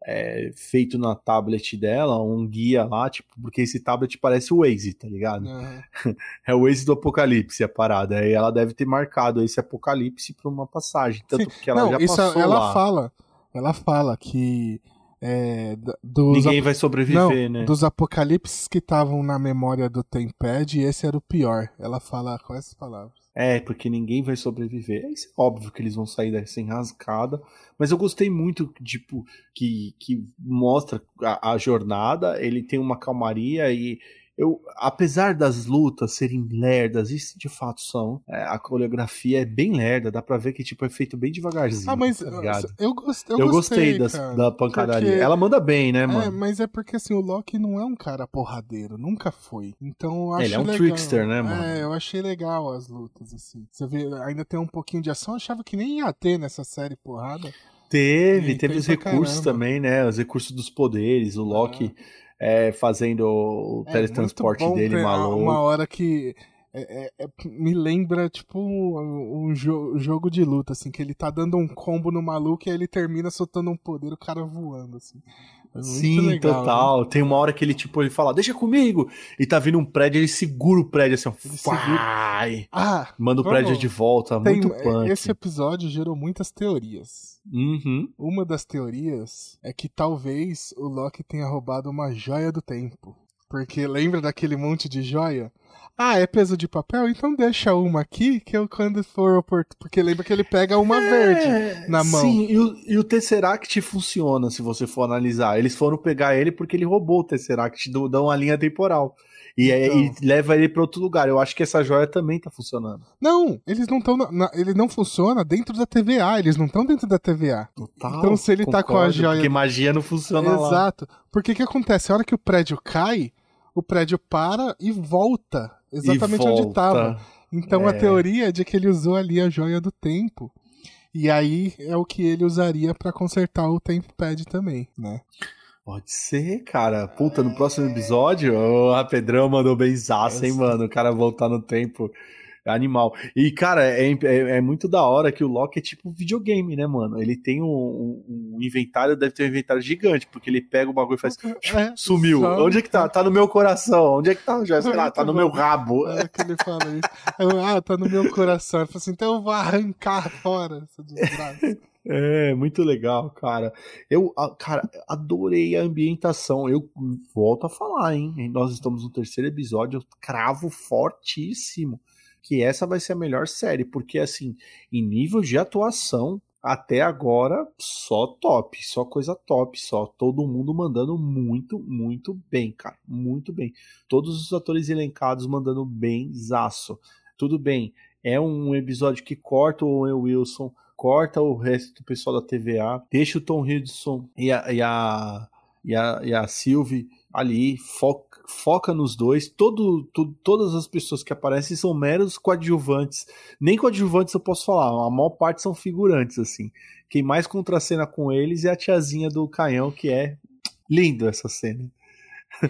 é, 0.07 0.51
feito 0.55 0.97
na 0.99 1.15
tablet 1.15 1.77
dela 1.77 2.23
um 2.23 2.47
guia 2.47 2.85
lá, 2.85 3.11
tipo, 3.11 3.29
porque 3.43 3.63
esse 3.63 3.81
tablet 3.81 4.17
parece 4.19 4.55
o 4.55 4.59
Waze, 4.59 4.95
tá 4.95 5.09
ligado? 5.09 5.47
Uhum. 5.47 5.83
é 6.47 6.55
o 6.55 6.63
Waze 6.63 6.87
do 6.87 6.93
apocalipse 6.93 7.65
a 7.65 7.69
parada. 7.69 8.19
Aí 8.19 8.33
ela 8.33 8.51
deve 8.51 8.73
ter 8.73 8.87
marcado 8.87 9.43
esse 9.43 9.59
apocalipse 9.59 10.33
para 10.33 10.49
uma 10.49 10.67
passagem, 10.67 11.23
tanto 11.29 11.51
Sim. 11.51 11.61
que 11.61 11.69
ela 11.71 11.83
Não, 11.83 11.91
já 11.91 11.99
isso 11.99 12.17
passou 12.17 12.41
ela 12.41 12.59
lá. 12.59 12.73
fala 12.73 13.13
ela 13.59 13.73
fala 13.73 14.17
que 14.17 14.81
é, 15.21 15.77
dos 16.03 16.45
Ninguém 16.45 16.61
vai 16.61 16.75
sobreviver, 16.75 17.49
não, 17.51 17.61
né? 17.61 17.65
Dos 17.65 17.83
apocalipses 17.83 18.69
que 18.69 18.79
estavam 18.79 19.23
na 19.23 19.39
memória 19.39 19.89
do 19.89 20.05
Tempad, 20.05 20.79
esse 20.79 21.07
era 21.07 21.17
o 21.17 21.23
pior. 21.23 21.69
Ela 21.79 21.99
fala 21.99 22.39
com 22.39 22.55
essas 22.55 22.75
palavras. 22.75 23.15
É, 23.35 23.61
porque 23.61 23.91
ninguém 23.91 24.23
vai 24.23 24.37
sobreviver. 24.37 25.05
É 25.05 25.09
óbvio 25.37 25.71
que 25.71 25.83
eles 25.83 25.95
vão 25.95 26.07
sair 26.07 26.31
dessa 26.31 26.61
enrascada. 26.61 27.41
Mas 27.79 27.91
eu 27.91 27.99
gostei 27.99 28.31
muito, 28.31 28.73
tipo, 28.83 29.25
que, 29.55 29.95
que 29.99 30.27
mostra 30.39 31.03
a, 31.23 31.53
a 31.53 31.59
jornada, 31.59 32.43
ele 32.43 32.63
tem 32.63 32.79
uma 32.79 32.99
calmaria 32.99 33.71
e 33.71 33.99
eu, 34.39 34.61
apesar 34.77 35.35
das 35.35 35.65
lutas 35.65 36.13
serem 36.13 36.47
lerdas, 36.51 37.11
isso 37.11 37.39
de 37.39 37.49
fato 37.49 37.81
são, 37.81 38.21
é, 38.29 38.43
a 38.43 38.59
coreografia 38.59 39.41
é 39.41 39.45
bem 39.47 39.75
lerda, 39.75 40.11
dá 40.11 40.21
pra 40.21 40.37
ver 40.37 40.53
que 40.53 40.63
tipo, 40.63 40.85
é 40.85 40.91
feito 40.91 41.17
bem 41.17 41.33
devagarzinho. 41.33 41.91
Ah, 41.91 41.97
mas 41.97 42.19
tá 42.19 42.27
eu, 42.79 42.95
gostei, 42.95 43.35
eu, 43.35 43.39
eu 43.39 43.49
gostei, 43.49 43.99
das, 43.99 44.13
da 44.13 44.53
pancadaria. 44.53 45.09
Porque... 45.09 45.23
Ela 45.23 45.37
manda 45.37 45.59
bem, 45.59 45.91
né, 45.91 46.07
mano? 46.07 46.23
É, 46.23 46.31
mas 46.31 46.61
é 46.61 46.67
porque 46.67 46.97
assim, 46.97 47.15
o 47.15 47.21
Loki 47.21 47.59
não 47.59 47.81
é 47.81 47.85
um 47.85 47.97
cara 47.97 48.27
porradeiro, 48.27 48.99
nunca 48.99 49.31
foi. 49.31 49.75
Então 49.81 50.27
eu 50.27 50.33
acho 50.35 50.45
Ele 50.45 50.55
é 50.55 50.59
um 50.59 50.63
legal. 50.63 50.77
trickster, 50.77 51.27
né, 51.27 51.41
mano? 51.41 51.63
É, 51.63 51.83
eu 51.83 51.93
achei 51.95 52.21
legal 52.21 52.71
as 52.73 52.89
lutas, 52.89 53.33
assim. 53.33 53.67
Você 53.71 53.87
vê, 53.87 54.07
ainda 54.23 54.45
tem 54.45 54.61
um 54.61 54.67
pouquinho 54.67 55.03
de 55.03 55.11
ação, 55.11 55.33
eu 55.33 55.37
achava 55.37 55.65
que 55.65 55.79
nem 55.79 56.01
ia 56.01 56.13
ter 56.13 56.39
nessa 56.39 56.63
série 56.63 56.97
porrada. 56.97 57.51
Teve, 57.89 58.57
teve 58.57 58.77
os 58.77 58.87
recursos 58.87 59.41
caramba. 59.41 59.53
também, 59.53 59.81
né? 59.81 60.07
Os 60.07 60.19
recursos 60.19 60.51
dos 60.51 60.69
poderes, 60.69 61.37
o 61.39 61.43
Loki. 61.43 61.95
Ah 61.97 62.26
é, 62.39 62.73
fazendo 62.73 63.27
o 63.27 63.85
é, 63.87 63.93
teletransporte 63.93 64.69
dele 64.75 65.03
maluco. 65.03 65.43
Uma 65.43 65.61
hora 65.61 65.87
que 65.87 66.35
é, 66.79 67.07
é, 67.07 67.25
é, 67.25 67.29
me 67.47 67.73
lembra, 67.73 68.29
tipo, 68.29 68.59
um, 68.61 69.47
um 69.47 69.55
jo 69.55 69.97
jogo 69.97 70.31
de 70.31 70.45
luta, 70.45 70.75
assim, 70.75 70.91
que 70.91 71.01
ele 71.01 71.15
tá 71.15 71.31
dando 71.31 71.57
um 71.57 71.67
combo 71.67 72.13
no 72.13 72.21
maluco 72.21 72.65
e 72.67 72.71
aí 72.71 72.77
ele 72.77 72.87
termina 72.87 73.31
soltando 73.31 73.71
um 73.71 73.77
poder, 73.77 74.13
o 74.13 74.17
cara 74.17 74.45
voando, 74.45 74.99
assim. 74.99 75.23
É 75.79 75.83
Sim, 75.83 76.21
legal, 76.21 76.53
né? 76.53 76.59
total. 76.59 77.01
Né? 77.03 77.09
Tem 77.11 77.23
uma 77.23 77.37
hora 77.37 77.53
que 77.53 77.65
ele, 77.65 77.75
tipo, 77.75 78.03
ele 78.03 78.11
fala, 78.11 78.35
deixa 78.35 78.55
comigo! 78.55 79.11
E 79.39 79.47
tá 79.47 79.59
vindo 79.59 79.79
um 79.79 79.85
prédio, 79.85 80.19
ele 80.19 80.29
segura 80.29 80.81
o 80.81 80.85
prédio 80.85 81.15
assim, 81.15 81.29
ó. 81.29 81.33
Ah, 82.73 83.09
Manda 83.19 83.41
o 83.41 83.45
vamos... 83.45 83.59
prédio 83.59 83.79
de 83.79 83.89
volta. 83.89 84.41
Tem, 84.41 84.61
muito 84.61 84.71
punk. 84.71 85.11
Esse 85.11 85.31
episódio 85.31 85.89
gerou 85.89 86.15
muitas 86.15 86.51
teorias. 86.51 87.41
Uhum. 87.53 88.09
Uma 88.19 88.45
das 88.45 88.65
teorias 88.65 89.59
é 89.63 89.73
que 89.73 89.89
talvez 89.89 90.75
o 90.77 90.87
Loki 90.87 91.23
tenha 91.23 91.47
roubado 91.47 91.91
uma 91.91 92.13
joia 92.13 92.51
do 92.51 92.61
tempo. 92.61 93.17
Porque 93.49 93.87
lembra 93.87 94.21
daquele 94.21 94.57
monte 94.57 94.89
de 94.89 95.03
joia? 95.03 95.53
Ah, 95.99 96.19
é 96.19 96.27
peso 96.27 96.57
de 96.57 96.69
papel? 96.69 97.09
Então 97.09 97.35
deixa 97.35 97.75
uma 97.75 98.03
aqui 98.03 98.39
que 98.39 98.57
eu 98.57 98.69
quando 98.69 99.03
for 99.03 99.39
oportuno. 99.39 99.77
Porque 99.79 100.03
lembra 100.03 100.23
que 100.23 100.33
ele 100.33 100.45
pega 100.45 100.79
uma 100.79 101.03
é, 101.03 101.11
verde 101.11 101.91
na 101.91 102.05
mão. 102.05 102.21
Sim, 102.21 102.47
e 102.51 102.59
o, 102.59 102.77
e 102.87 102.99
o 102.99 103.05
Tesseract 103.05 103.81
funciona 103.81 104.51
se 104.51 104.61
você 104.61 104.87
for 104.87 105.05
analisar. 105.05 105.59
Eles 105.59 105.75
foram 105.75 105.97
pegar 105.97 106.37
ele 106.37 106.53
porque 106.53 106.77
ele 106.77 106.85
roubou 106.85 107.21
o 107.21 107.25
Tesseract, 107.25 107.91
dão 107.91 108.25
uma 108.25 108.37
linha 108.37 108.59
temporal. 108.59 109.17
E, 109.57 109.71
então. 109.73 109.99
e 109.99 110.27
leva 110.27 110.55
ele 110.55 110.69
para 110.69 110.83
outro 110.83 111.01
lugar. 111.01 111.29
Eu 111.29 111.39
acho 111.39 111.57
que 111.57 111.63
essa 111.63 111.83
joia 111.83 112.07
também 112.07 112.39
tá 112.39 112.51
funcionando. 112.51 113.01
Não, 113.19 113.59
eles 113.67 113.87
não 113.89 113.99
estão. 113.99 114.19
Ele 114.53 114.75
não 114.75 114.89
funciona 114.89 115.43
dentro 115.43 115.75
da 115.79 115.87
TVA. 115.87 116.39
Eles 116.39 116.59
não 116.59 116.67
estão 116.67 116.85
dentro 116.85 117.09
da 117.09 117.19
TVA. 117.19 117.69
Total, 117.75 118.19
então 118.19 118.37
se 118.37 118.53
ele 118.53 118.67
concordo, 118.67 118.87
tá 118.87 118.93
com 118.93 118.99
a 118.99 119.09
joia. 119.09 119.37
Porque 119.37 119.49
magia 119.49 119.95
não 119.95 120.03
funciona 120.03 120.49
Exato. 120.49 120.61
lá. 120.61 120.69
Exato. 120.69 121.09
Porque 121.33 121.53
o 121.53 121.55
que 121.55 121.63
acontece? 121.63 122.13
A 122.13 122.17
hora 122.17 122.25
que 122.25 122.35
o 122.35 122.39
prédio 122.39 122.79
cai, 122.85 123.33
o 123.77 123.83
prédio 123.83 124.19
para 124.19 124.75
e 124.81 124.91
volta 124.91 125.71
exatamente 125.93 126.41
e 126.41 126.47
volta. 126.47 126.63
onde 126.63 126.69
estava. 126.71 127.21
Então 127.53 127.87
é. 127.87 127.91
a 127.91 127.93
teoria 127.93 128.49
é 128.49 128.53
de 128.53 128.65
que 128.65 128.75
ele 128.75 128.89
usou 128.89 129.15
ali 129.15 129.39
a 129.39 129.51
joia 129.51 129.81
do 129.81 129.93
tempo. 129.93 130.51
E 131.15 131.31
aí 131.31 131.75
é 131.79 131.95
o 131.97 132.05
que 132.05 132.27
ele 132.27 132.45
usaria 132.45 132.95
para 132.95 133.13
consertar 133.13 133.69
o 133.71 133.81
Tempo 133.81 134.13
Pad 134.17 134.45
também, 134.47 134.89
né? 134.99 135.21
Pode 135.85 136.11
ser, 136.11 136.65
cara. 136.65 137.07
Puta, 137.07 137.43
no 137.43 137.55
próximo 137.55 137.89
episódio, 137.89 138.55
oh, 138.55 138.93
a 138.93 139.05
Pedrão 139.05 139.49
mandou 139.49 139.77
benzaço, 139.77 140.45
hein, 140.45 140.53
mano? 140.53 140.85
O 140.85 140.89
cara 140.91 141.13
voltar 141.13 141.49
no 141.49 141.63
tempo. 141.63 142.11
Animal. 142.67 143.15
E, 143.35 143.51
cara, 143.51 143.85
é, 143.85 144.11
é, 144.11 144.57
é, 144.57 144.61
muito 144.61 144.89
da 144.89 145.03
hora 145.03 145.31
que 145.31 145.45
o 145.45 145.49
Loki 145.49 145.79
é 145.79 145.83
tipo 145.83 146.11
videogame, 146.11 146.75
né, 146.75 146.87
mano? 146.87 147.21
Ele 147.21 147.37
tem 147.37 147.63
um, 147.63 147.67
um, 147.67 148.55
um, 148.57 148.63
inventário, 148.63 149.17
deve 149.17 149.33
ter 149.33 149.45
um 149.45 149.49
inventário 149.49 149.83
gigante, 149.83 150.27
porque 150.27 150.51
ele 150.51 150.61
pega 150.61 150.91
o 150.91 150.95
bagulho 150.95 151.17
e 151.17 151.21
faz. 151.21 151.37
É, 151.45 151.93
sumiu. 151.95 152.43
Onde 152.45 152.79
é 152.79 152.83
que 152.83 152.91
tá? 152.91 153.09
Tá 153.09 153.23
no 153.23 153.31
meu 153.31 153.49
coração. 153.49 154.19
Onde 154.19 154.31
é 154.31 154.35
que 154.35 154.45
tá? 154.45 154.65
Já, 154.65 154.83
sei 154.83 154.95
lá, 154.95 155.11
tá 155.11 155.25
no 155.25 155.35
meu 155.35 155.49
rabo. 155.49 156.09
É 156.09 156.27
que 156.27 156.43
ele 156.43 156.57
fala 156.65 156.85
isso. 156.87 157.59
ah, 157.65 157.81
tá 157.81 157.97
no 157.97 158.09
meu 158.09 158.31
coração. 158.31 158.81
Ele 158.81 158.87
fala 158.89 158.99
assim, 158.99 159.11
então 159.13 159.35
eu 159.35 159.43
vou 159.43 159.53
arrancar 159.53 160.29
fora 160.31 160.83
essa 160.85 161.03
desgraça. 161.03 161.77
É, 162.09 162.55
muito 162.55 162.85
legal, 162.85 163.31
cara. 163.31 163.73
Eu, 164.09 164.33
cara, 164.59 164.89
adorei 165.09 165.77
a 165.77 165.83
ambientação. 165.83 166.69
Eu 166.69 166.89
volto 167.35 167.67
a 167.67 167.69
falar, 167.69 168.15
hein? 168.15 168.33
Nós 168.53 168.73
estamos 168.73 169.03
no 169.03 169.11
terceiro 169.11 169.49
episódio, 169.49 169.99
eu 169.99 170.05
cravo 170.21 170.71
fortíssimo 170.71 172.01
que 172.47 172.63
essa 172.63 172.87
vai 172.87 173.01
ser 173.01 173.15
a 173.15 173.17
melhor 173.17 173.49
série, 173.49 173.85
porque 173.85 174.21
assim, 174.21 174.57
em 174.93 175.03
nível 175.03 175.41
de 175.41 175.59
atuação, 175.59 176.41
até 176.63 177.01
agora 177.01 177.67
só 177.77 178.27
top, 178.27 178.79
só 178.87 179.05
coisa 179.05 179.35
top, 179.35 179.81
só 179.81 180.07
todo 180.07 180.47
mundo 180.47 180.73
mandando 180.73 181.19
muito, 181.19 181.77
muito 181.81 182.41
bem, 182.49 182.71
cara, 182.71 182.97
muito 183.07 183.53
bem. 183.53 183.73
Todos 184.09 184.41
os 184.41 184.53
atores 184.53 184.89
elencados 184.89 185.47
mandando 185.47 185.85
bem 185.85 186.33
zaço. 186.35 186.99
Tudo 187.37 187.59
bem, 187.59 187.93
é 188.23 188.39
um 188.39 188.77
episódio 188.77 189.25
que 189.25 189.35
corta 189.35 189.85
o 189.85 190.03
Owen 190.03 190.13
Wilson, 190.13 190.73
corta 190.97 191.43
o 191.43 191.57
resto 191.57 191.95
do 191.95 192.05
pessoal 192.05 192.41
da 192.41 192.47
TVA, 192.47 193.03
deixa 193.11 193.39
o 193.39 193.41
Tom 193.41 193.67
Hiddleston 193.67 194.29
e 194.37 194.53
a, 194.53 194.73
e 194.73 194.81
a, 194.81 195.49
e 195.85 195.97
a, 195.97 196.21
e 196.23 196.33
a 196.33 196.47
Sylvie 196.47 197.09
ali, 197.33 197.77
foca 197.77 198.26
foca 198.47 198.95
nos 198.95 199.17
dois. 199.17 199.49
Todo, 199.49 200.05
todas 200.43 200.75
as 200.75 200.87
pessoas 200.87 201.23
que 201.23 201.33
aparecem 201.33 201.77
são 201.77 201.93
meros 201.93 202.39
coadjuvantes. 202.39 203.27
Nem 203.61 203.77
coadjuvantes 203.77 204.33
eu 204.35 204.41
posso 204.41 204.65
falar, 204.65 205.07
a 205.07 205.11
maior 205.11 205.31
parte 205.31 205.63
são 205.63 205.75
figurantes, 205.75 206.39
assim. 206.39 206.71
Quem 207.09 207.23
mais 207.23 207.47
contracena 207.47 208.07
com 208.07 208.33
eles 208.33 208.65
é 208.65 208.71
a 208.71 208.77
tiazinha 208.77 209.29
do 209.29 209.47
canhão, 209.49 209.91
que 209.91 210.09
é 210.09 210.37
lindo 210.89 211.29
essa 211.29 211.49
cena. 211.49 211.91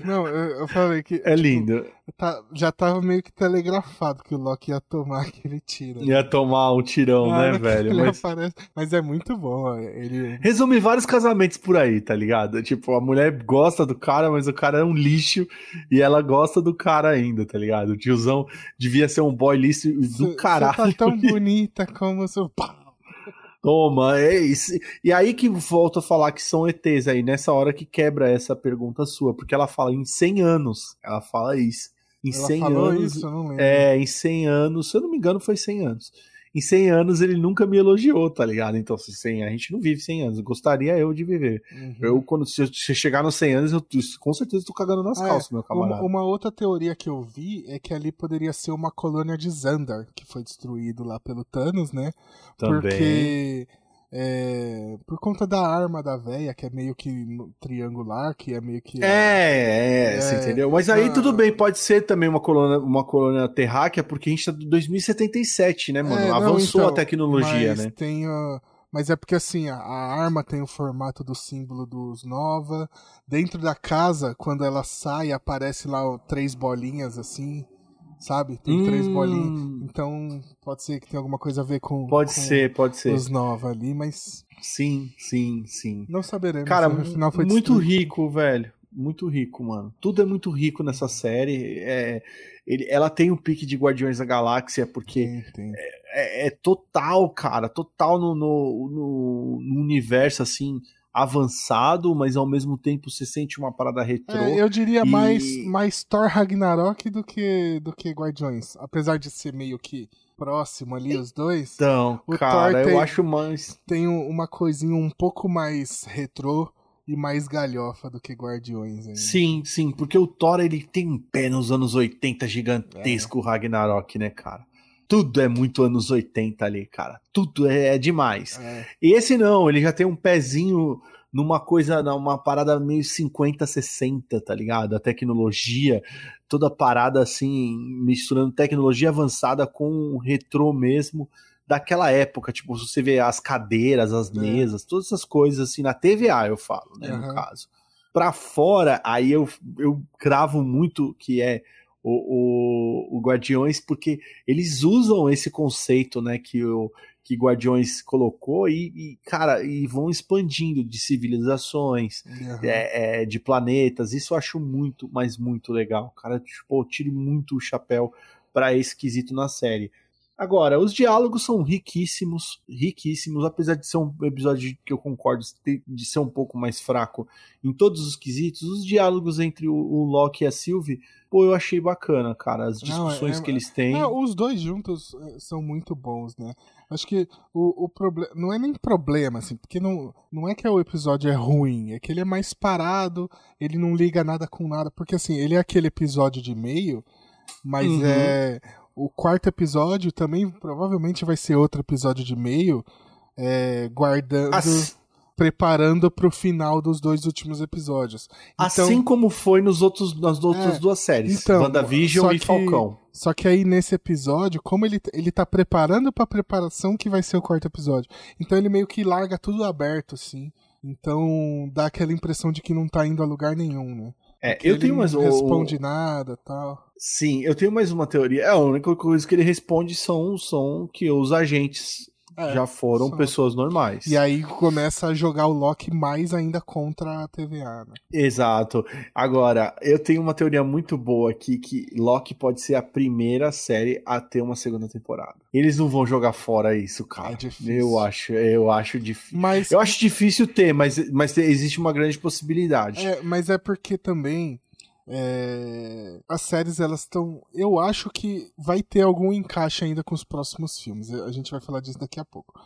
Não, 0.04 0.26
eu, 0.26 0.60
eu 0.60 0.68
falei 0.68 1.02
que. 1.02 1.16
É 1.16 1.34
tipo, 1.34 1.34
lindo. 1.34 1.86
Tá, 2.16 2.40
já 2.52 2.70
tava 2.70 3.00
meio 3.02 3.22
que 3.22 3.32
telegrafado 3.32 4.22
que 4.22 4.34
o 4.34 4.38
Loki 4.38 4.70
ia 4.70 4.80
tomar 4.80 5.22
aquele 5.26 5.60
tiro. 5.60 6.02
Ia 6.02 6.22
tomar 6.22 6.72
um 6.72 6.82
tirão, 6.82 7.32
ah, 7.32 7.52
né, 7.52 7.58
velho? 7.58 7.96
Mas... 7.96 8.18
Aparece, 8.18 8.54
mas 8.74 8.92
é 8.92 9.00
muito 9.00 9.36
bom. 9.36 9.76
Ele... 9.78 10.38
Resume 10.40 10.78
vários 10.80 11.06
casamentos 11.06 11.56
por 11.56 11.76
aí, 11.76 12.00
tá 12.00 12.14
ligado? 12.14 12.62
Tipo, 12.62 12.94
a 12.94 13.00
mulher 13.00 13.42
gosta 13.44 13.84
do 13.84 13.94
cara, 13.94 14.30
mas 14.30 14.46
o 14.46 14.52
cara 14.52 14.78
é 14.78 14.84
um 14.84 14.94
lixo 14.94 15.46
e 15.90 16.00
ela 16.00 16.22
gosta 16.22 16.62
do 16.62 16.74
cara 16.74 17.10
ainda, 17.10 17.44
tá 17.44 17.58
ligado? 17.58 17.90
O 17.90 17.96
tiozão 17.96 18.46
devia 18.78 19.08
ser 19.08 19.20
um 19.20 19.34
boy 19.34 19.56
lixo 19.56 19.92
do 20.18 20.34
caralho. 20.36 20.74
Você 20.74 20.92
tá 20.92 21.04
tão 21.04 21.16
bonita 21.18 21.86
como 21.86 22.26
seu. 22.28 22.48
Pá! 22.48 22.85
Toma, 23.66 24.16
é 24.16 24.38
isso. 24.38 24.70
E 25.02 25.12
aí 25.12 25.34
que 25.34 25.48
volto 25.48 25.98
a 25.98 26.02
falar 26.02 26.30
que 26.30 26.40
são 26.40 26.68
ETs 26.68 27.08
aí, 27.08 27.20
nessa 27.20 27.52
hora 27.52 27.72
que 27.72 27.84
quebra 27.84 28.30
essa 28.30 28.54
pergunta 28.54 29.04
sua, 29.04 29.34
porque 29.34 29.52
ela 29.52 29.66
fala 29.66 29.92
em 29.92 30.04
100 30.04 30.40
anos. 30.40 30.96
Ela 31.02 31.20
fala 31.20 31.56
isso. 31.58 31.90
Em 32.24 32.32
ela 32.32 32.46
100 32.46 32.62
anos. 32.62 33.16
Isso, 33.16 33.26
eu 33.26 33.30
não 33.32 33.48
lembro. 33.48 33.60
É, 33.60 33.98
em 33.98 34.06
100 34.06 34.46
anos, 34.46 34.88
se 34.88 34.96
eu 34.96 35.00
não 35.00 35.10
me 35.10 35.16
engano, 35.16 35.40
foi 35.40 35.56
100 35.56 35.84
anos 35.84 36.12
em 36.56 36.60
100 36.62 36.90
anos 36.90 37.20
ele 37.20 37.36
nunca 37.36 37.66
me 37.66 37.76
elogiou, 37.76 38.30
tá 38.30 38.42
ligado? 38.46 38.78
Então, 38.78 38.96
100, 38.96 39.44
a 39.44 39.50
gente 39.50 39.70
não 39.70 39.78
vive 39.78 40.00
100 40.00 40.22
anos. 40.22 40.40
Gostaria 40.40 40.96
eu 40.96 41.12
de 41.12 41.22
viver. 41.22 41.62
Uhum. 41.70 41.96
Eu, 42.00 42.22
quando 42.22 42.46
se, 42.46 42.66
se 42.68 42.94
chegar 42.94 43.22
nos 43.22 43.34
100 43.34 43.54
anos, 43.54 43.72
eu 43.72 43.86
com 44.18 44.32
certeza 44.32 44.64
tô 44.64 44.72
cagando 44.72 45.02
nas 45.02 45.20
ah, 45.20 45.26
calças, 45.28 45.50
meu 45.50 45.62
camarada. 45.62 46.00
Uma, 46.00 46.20
uma, 46.20 46.22
outra 46.22 46.50
teoria 46.50 46.96
que 46.96 47.10
eu 47.10 47.20
vi 47.20 47.62
é 47.68 47.78
que 47.78 47.92
ali 47.92 48.10
poderia 48.10 48.54
ser 48.54 48.70
uma 48.70 48.90
colônia 48.90 49.36
de 49.36 49.50
Xandar, 49.50 50.06
que 50.14 50.24
foi 50.24 50.42
destruído 50.42 51.04
lá 51.04 51.20
pelo 51.20 51.44
Thanos, 51.44 51.92
né? 51.92 52.10
Também. 52.56 52.80
Porque 52.80 53.68
é, 54.12 54.96
por 55.06 55.18
conta 55.18 55.46
da 55.46 55.60
arma 55.60 56.02
da 56.02 56.16
véia, 56.16 56.54
que 56.54 56.64
é 56.64 56.70
meio 56.70 56.94
que 56.94 57.10
triangular, 57.60 58.34
que 58.36 58.54
é 58.54 58.60
meio 58.60 58.80
que. 58.80 59.02
É, 59.02 59.08
é, 59.08 60.16
é 60.16 60.20
você 60.20 60.36
entendeu? 60.36 60.70
Mas 60.70 60.88
aí 60.88 61.08
ah, 61.08 61.12
tudo 61.12 61.32
bem, 61.32 61.54
pode 61.54 61.78
ser 61.78 62.02
também 62.02 62.28
uma 62.28 62.40
colônia, 62.40 62.78
uma 62.78 63.04
colônia 63.04 63.48
terráquea, 63.48 64.04
porque 64.04 64.30
a 64.30 64.32
gente 64.32 64.44
tá 64.44 64.56
em 64.58 64.68
2077, 64.68 65.92
né, 65.92 66.02
mano? 66.02 66.18
É, 66.18 66.28
não, 66.28 66.36
Avançou 66.36 66.82
então, 66.82 66.92
a 66.92 66.94
tecnologia, 66.94 67.70
mas 67.70 67.84
né? 67.84 67.90
Tem, 67.90 68.24
mas 68.92 69.10
é 69.10 69.16
porque 69.16 69.34
assim, 69.34 69.68
a, 69.68 69.76
a, 69.76 70.22
arma 70.22 70.44
tem 70.44 70.62
o 70.62 70.66
formato 70.66 71.24
do 71.24 71.34
símbolo 71.34 71.84
dos 71.84 72.24
Nova. 72.24 72.88
Dentro 73.26 73.60
da 73.60 73.74
casa, 73.74 74.34
quando 74.38 74.64
ela 74.64 74.84
sai, 74.84 75.32
aparece 75.32 75.88
lá 75.88 76.00
três 76.28 76.54
bolinhas 76.54 77.18
assim 77.18 77.66
sabe? 78.18 78.58
Tem 78.58 78.80
hum. 78.80 78.84
três 78.84 79.08
bolinhas. 79.08 79.82
Então, 79.82 80.40
pode 80.62 80.82
ser 80.82 81.00
que 81.00 81.08
tenha 81.08 81.18
alguma 81.18 81.38
coisa 81.38 81.60
a 81.60 81.64
ver 81.64 81.80
com. 81.80 82.06
Pode 82.06 82.34
com 82.34 82.40
ser, 82.40 82.72
pode 82.72 82.96
ser. 82.96 83.12
Os 83.12 83.28
Nova 83.28 83.70
ali, 83.70 83.94
mas. 83.94 84.44
Sim, 84.60 85.10
sim, 85.18 85.64
sim. 85.66 86.06
Não 86.08 86.22
saberemos. 86.22 86.68
Cara, 86.68 86.88
no 86.88 87.04
final 87.04 87.30
foi 87.30 87.44
muito 87.44 87.74
destruído. 87.74 88.00
rico, 88.00 88.30
velho. 88.30 88.72
Muito 88.92 89.28
rico, 89.28 89.62
mano. 89.62 89.94
Tudo 90.00 90.22
é 90.22 90.24
muito 90.24 90.50
rico 90.50 90.82
nessa 90.82 91.06
série. 91.06 91.80
É, 91.80 92.22
ele, 92.66 92.86
ela 92.88 93.10
tem 93.10 93.30
um 93.30 93.36
pique 93.36 93.66
de 93.66 93.76
Guardiões 93.76 94.18
da 94.18 94.24
Galáxia, 94.24 94.86
porque 94.86 95.26
tem, 95.26 95.42
tem. 95.52 95.72
É, 95.76 96.44
é, 96.44 96.46
é, 96.46 96.50
total, 96.50 97.28
cara. 97.28 97.68
Total 97.68 98.18
no, 98.18 98.34
no, 98.34 98.88
no, 98.90 99.60
no 99.60 99.80
universo, 99.80 100.42
assim 100.42 100.80
avançado, 101.16 102.14
mas 102.14 102.36
ao 102.36 102.46
mesmo 102.46 102.76
tempo 102.76 103.10
você 103.10 103.24
sente 103.24 103.58
uma 103.58 103.72
parada 103.72 104.02
retrô. 104.02 104.36
É, 104.36 104.60
eu 104.60 104.68
diria 104.68 105.00
e... 105.00 105.08
mais, 105.08 105.64
mais 105.64 106.04
Thor 106.04 106.28
Ragnarok 106.28 107.08
do 107.08 107.24
que, 107.24 107.80
do 107.80 107.90
que 107.90 108.10
Guardiões. 108.10 108.76
Apesar 108.76 109.18
de 109.18 109.30
ser 109.30 109.54
meio 109.54 109.78
que 109.78 110.10
próximo 110.36 110.94
ali, 110.94 111.16
os 111.16 111.32
dois. 111.32 111.72
Então, 111.74 112.20
cara, 112.38 112.82
eu 112.82 113.00
acho 113.00 113.24
mais. 113.24 113.80
Tem 113.86 114.06
uma 114.06 114.46
coisinha 114.46 114.94
um 114.94 115.08
pouco 115.08 115.48
mais 115.48 116.04
retrô 116.04 116.70
e 117.08 117.16
mais 117.16 117.48
galhofa 117.48 118.10
do 118.10 118.20
que 118.20 118.34
Guardiões 118.34 119.06
ainda. 119.06 119.18
Sim, 119.18 119.62
sim, 119.64 119.90
porque 119.92 120.18
o 120.18 120.26
Thor 120.26 120.60
ele 120.60 120.82
tem 120.82 121.08
um 121.08 121.18
pé 121.18 121.48
nos 121.48 121.72
anos 121.72 121.94
80 121.94 122.46
gigantesco, 122.46 123.38
é. 123.38 123.42
Ragnarok, 123.42 124.18
né, 124.18 124.28
cara? 124.28 124.66
Tudo 125.08 125.40
é 125.40 125.48
muito 125.48 125.82
anos 125.82 126.10
80 126.10 126.64
ali, 126.64 126.86
cara. 126.86 127.20
Tudo 127.32 127.68
é, 127.68 127.94
é 127.94 127.98
demais. 127.98 128.58
É. 128.58 128.86
Esse 129.00 129.36
não, 129.36 129.68
ele 129.68 129.80
já 129.80 129.92
tem 129.92 130.06
um 130.06 130.16
pezinho 130.16 131.00
numa 131.32 131.60
coisa, 131.60 132.02
numa 132.02 132.38
parada 132.38 132.80
meio 132.80 133.04
50, 133.04 133.66
60, 133.66 134.40
tá 134.40 134.54
ligado? 134.54 134.96
A 134.96 135.00
tecnologia, 135.00 136.02
toda 136.48 136.70
parada 136.70 137.20
assim, 137.20 137.76
misturando 138.02 138.52
tecnologia 138.52 139.10
avançada 139.10 139.66
com 139.66 140.16
retrô 140.18 140.72
mesmo 140.72 141.28
daquela 141.66 142.10
época, 142.10 142.52
tipo, 142.52 142.76
você 142.76 143.02
vê 143.02 143.18
as 143.18 143.40
cadeiras, 143.40 144.12
as 144.12 144.30
é. 144.30 144.40
mesas, 144.40 144.84
é. 144.84 144.86
todas 144.88 145.06
essas 145.06 145.24
coisas 145.24 145.68
assim, 145.68 145.82
na 145.82 145.92
TVA 145.92 146.46
eu 146.46 146.56
falo, 146.56 146.96
né, 146.98 147.12
uhum. 147.12 147.26
no 147.26 147.34
caso. 147.34 147.68
Pra 148.12 148.32
fora, 148.32 149.00
aí 149.04 149.32
eu, 149.32 149.48
eu 149.78 150.02
cravo 150.18 150.62
muito 150.62 151.14
que 151.18 151.42
é 151.42 151.62
o, 152.08 153.10
o, 153.10 153.18
o, 153.18 153.20
Guardiões, 153.20 153.80
porque 153.80 154.20
eles 154.46 154.84
usam 154.84 155.28
esse 155.28 155.50
conceito, 155.50 156.22
né, 156.22 156.38
que 156.38 156.64
o 156.64 156.92
que 157.24 157.34
Guardiões 157.34 158.00
colocou 158.00 158.68
e, 158.68 158.92
e 158.94 159.18
cara, 159.24 159.60
e 159.64 159.84
vão 159.88 160.08
expandindo 160.08 160.84
de 160.84 160.96
civilizações, 160.96 162.22
uhum. 162.24 162.60
é, 162.62 163.22
é, 163.22 163.24
de 163.24 163.40
planetas. 163.40 164.12
Isso 164.12 164.32
eu 164.32 164.38
acho 164.38 164.60
muito, 164.60 165.10
mas 165.12 165.36
muito 165.36 165.72
legal. 165.72 166.14
Cara, 166.16 166.38
tipo, 166.38 166.80
eu 166.80 166.84
tiro 166.84 167.12
muito 167.12 167.56
o 167.56 167.60
chapéu 167.60 168.14
para 168.52 168.72
esse 168.72 168.96
quesito 168.96 169.34
na 169.34 169.48
série. 169.48 169.90
Agora, 170.38 170.78
os 170.78 170.92
diálogos 170.92 171.44
são 171.44 171.62
riquíssimos, 171.62 172.60
riquíssimos, 172.68 173.42
apesar 173.42 173.74
de 173.74 173.86
ser 173.86 173.96
um 173.96 174.14
episódio 174.22 174.76
que 174.84 174.92
eu 174.92 174.98
concordo 174.98 175.42
de 175.86 176.04
ser 176.04 176.18
um 176.18 176.28
pouco 176.28 176.58
mais 176.58 176.78
fraco 176.78 177.26
em 177.64 177.72
todos 177.72 178.06
os 178.06 178.16
quesitos, 178.16 178.62
os 178.62 178.84
diálogos 178.84 179.40
entre 179.40 179.66
o, 179.66 179.74
o 179.74 180.04
Loki 180.04 180.44
e 180.44 180.46
a 180.46 180.50
Sylvie, 180.50 181.00
pô, 181.30 181.42
eu 181.42 181.54
achei 181.54 181.80
bacana, 181.80 182.34
cara, 182.34 182.66
as 182.66 182.80
discussões 182.80 183.36
Não, 183.36 183.40
é, 183.40 183.42
que 183.42 183.50
eles 183.50 183.70
têm. 183.70 183.98
É, 183.98 184.06
os 184.06 184.34
dois 184.34 184.60
juntos 184.60 185.14
é, 185.14 185.38
são 185.38 185.62
muito 185.62 185.94
bons, 185.94 186.36
né? 186.36 186.52
Acho 186.90 187.06
que 187.06 187.26
o, 187.54 187.84
o 187.84 187.88
problema. 187.88 188.30
Não 188.34 188.52
é 188.52 188.58
nem 188.58 188.74
problema, 188.74 189.38
assim, 189.38 189.56
porque 189.56 189.80
não, 189.80 190.14
não 190.30 190.46
é 190.46 190.54
que 190.54 190.68
o 190.68 190.78
episódio 190.78 191.30
é 191.30 191.34
ruim, 191.34 191.92
é 191.92 191.98
que 191.98 192.12
ele 192.12 192.20
é 192.20 192.26
mais 192.26 192.52
parado, 192.52 193.30
ele 193.58 193.78
não 193.78 193.96
liga 193.96 194.22
nada 194.22 194.46
com 194.46 194.68
nada, 194.68 194.90
porque 194.90 195.14
assim, 195.14 195.36
ele 195.38 195.54
é 195.54 195.58
aquele 195.58 195.86
episódio 195.86 196.42
de 196.42 196.54
meio, 196.54 197.02
mas 197.64 197.86
uhum. 197.86 198.04
é 198.04 198.60
o 198.96 199.10
quarto 199.10 199.46
episódio 199.48 200.10
também 200.10 200.48
provavelmente 200.48 201.22
vai 201.24 201.36
ser 201.36 201.54
outro 201.54 201.82
episódio 201.82 202.24
de 202.24 202.34
meio, 202.34 202.82
é, 203.36 203.88
guardando. 203.92 204.54
As... 204.54 204.96
Preparando 205.36 206.10
para 206.10 206.26
o 206.26 206.30
final 206.30 206.80
dos 206.80 206.98
dois 206.98 207.26
últimos 207.26 207.60
episódios. 207.60 208.26
Então, 208.54 208.66
assim 208.66 209.02
como 209.02 209.28
foi 209.28 209.60
nos 209.60 209.82
outros, 209.82 210.18
nas 210.18 210.42
outras 210.42 210.76
é, 210.76 210.78
duas 210.78 210.98
séries, 210.98 211.42
então, 211.42 211.60
WandaVision 211.60 212.32
e 212.32 212.38
que, 212.38 212.46
Falcão. 212.46 212.96
Só 213.12 213.34
que 213.34 213.46
aí 213.46 213.62
nesse 213.62 213.94
episódio, 213.94 214.62
como 214.62 214.86
ele, 214.86 214.98
ele 215.12 215.30
tá 215.30 215.44
preparando 215.44 216.10
pra 216.10 216.26
preparação 216.26 216.96
que 216.96 217.10
vai 217.10 217.22
ser 217.22 217.36
o 217.36 217.42
quarto 217.42 217.66
episódio. 217.66 218.10
Então 218.40 218.56
ele 218.56 218.70
meio 218.70 218.86
que 218.86 219.04
larga 219.04 219.36
tudo 219.36 219.62
aberto, 219.62 220.14
assim. 220.14 220.50
Então 220.82 221.70
dá 221.70 221.84
aquela 221.84 222.14
impressão 222.14 222.50
de 222.50 222.62
que 222.62 222.72
não 222.72 222.88
tá 222.88 223.06
indo 223.06 223.22
a 223.22 223.26
lugar 223.26 223.54
nenhum, 223.54 223.94
né? 223.94 224.14
É, 224.46 224.58
eu 224.62 224.78
tenho 224.78 224.96
mais. 224.96 225.12
Não 225.12 225.22
responde 225.22 225.78
nada 225.78 226.36
tal. 226.36 226.86
Sim, 226.98 227.42
eu 227.42 227.54
tenho 227.54 227.72
mais 227.72 227.92
uma 227.92 228.06
teoria. 228.06 228.44
É, 228.44 228.48
a 228.48 228.56
única 228.56 228.94
coisa 228.96 229.26
que 229.26 229.34
ele 229.34 229.42
responde 229.42 229.94
são, 229.94 230.38
são 230.38 230.88
que 230.92 231.10
os 231.10 231.32
agentes 231.32 232.10
é, 232.36 232.52
já 232.52 232.66
foram 232.66 233.08
só. 233.08 233.16
pessoas 233.16 233.54
normais. 233.54 234.06
E 234.06 234.16
aí 234.16 234.42
começa 234.42 235.08
a 235.08 235.14
jogar 235.14 235.46
o 235.46 235.52
Loki 235.52 235.92
mais 235.92 236.34
ainda 236.34 236.60
contra 236.60 237.24
a 237.24 237.28
TVA, 237.28 237.84
né? 237.84 237.94
Exato. 238.12 238.84
Agora, 239.14 239.74
eu 239.80 239.98
tenho 239.98 240.20
uma 240.20 240.34
teoria 240.34 240.62
muito 240.62 240.98
boa 240.98 241.30
aqui 241.30 241.58
que 241.58 241.86
Loki 241.96 242.34
pode 242.34 242.60
ser 242.60 242.74
a 242.74 242.82
primeira 242.82 243.50
série 243.50 244.02
a 244.04 244.20
ter 244.20 244.42
uma 244.42 244.56
segunda 244.56 244.88
temporada. 244.88 245.34
Eles 245.52 245.78
não 245.78 245.88
vão 245.88 246.06
jogar 246.06 246.32
fora 246.32 246.76
isso, 246.76 247.06
cara. 247.06 247.32
É 247.32 247.36
difícil. 247.36 247.74
Eu 247.74 247.98
acho, 247.98 248.32
eu 248.32 248.70
acho 248.70 249.00
difícil. 249.00 249.38
Mas... 249.38 249.70
Eu 249.70 249.80
acho 249.80 249.98
difícil 249.98 250.46
ter, 250.46 250.74
mas, 250.74 251.10
mas 251.10 251.36
existe 251.38 251.78
uma 251.78 251.92
grande 251.92 252.18
possibilidade. 252.18 253.06
É, 253.06 253.22
mas 253.22 253.48
é 253.48 253.56
porque 253.56 253.96
também 253.96 254.60
é... 255.08 256.20
As 256.28 256.42
séries, 256.42 256.80
elas 256.80 257.00
estão. 257.00 257.42
Eu 257.54 257.78
acho 257.78 258.10
que 258.10 258.50
vai 258.58 258.82
ter 258.82 259.02
algum 259.02 259.32
encaixe 259.32 259.84
ainda 259.84 260.02
com 260.02 260.14
os 260.14 260.24
próximos 260.24 260.78
filmes. 260.78 261.12
A 261.12 261.30
gente 261.30 261.50
vai 261.50 261.60
falar 261.60 261.80
disso 261.80 261.98
daqui 261.98 262.18
a 262.18 262.24
pouco. 262.24 262.58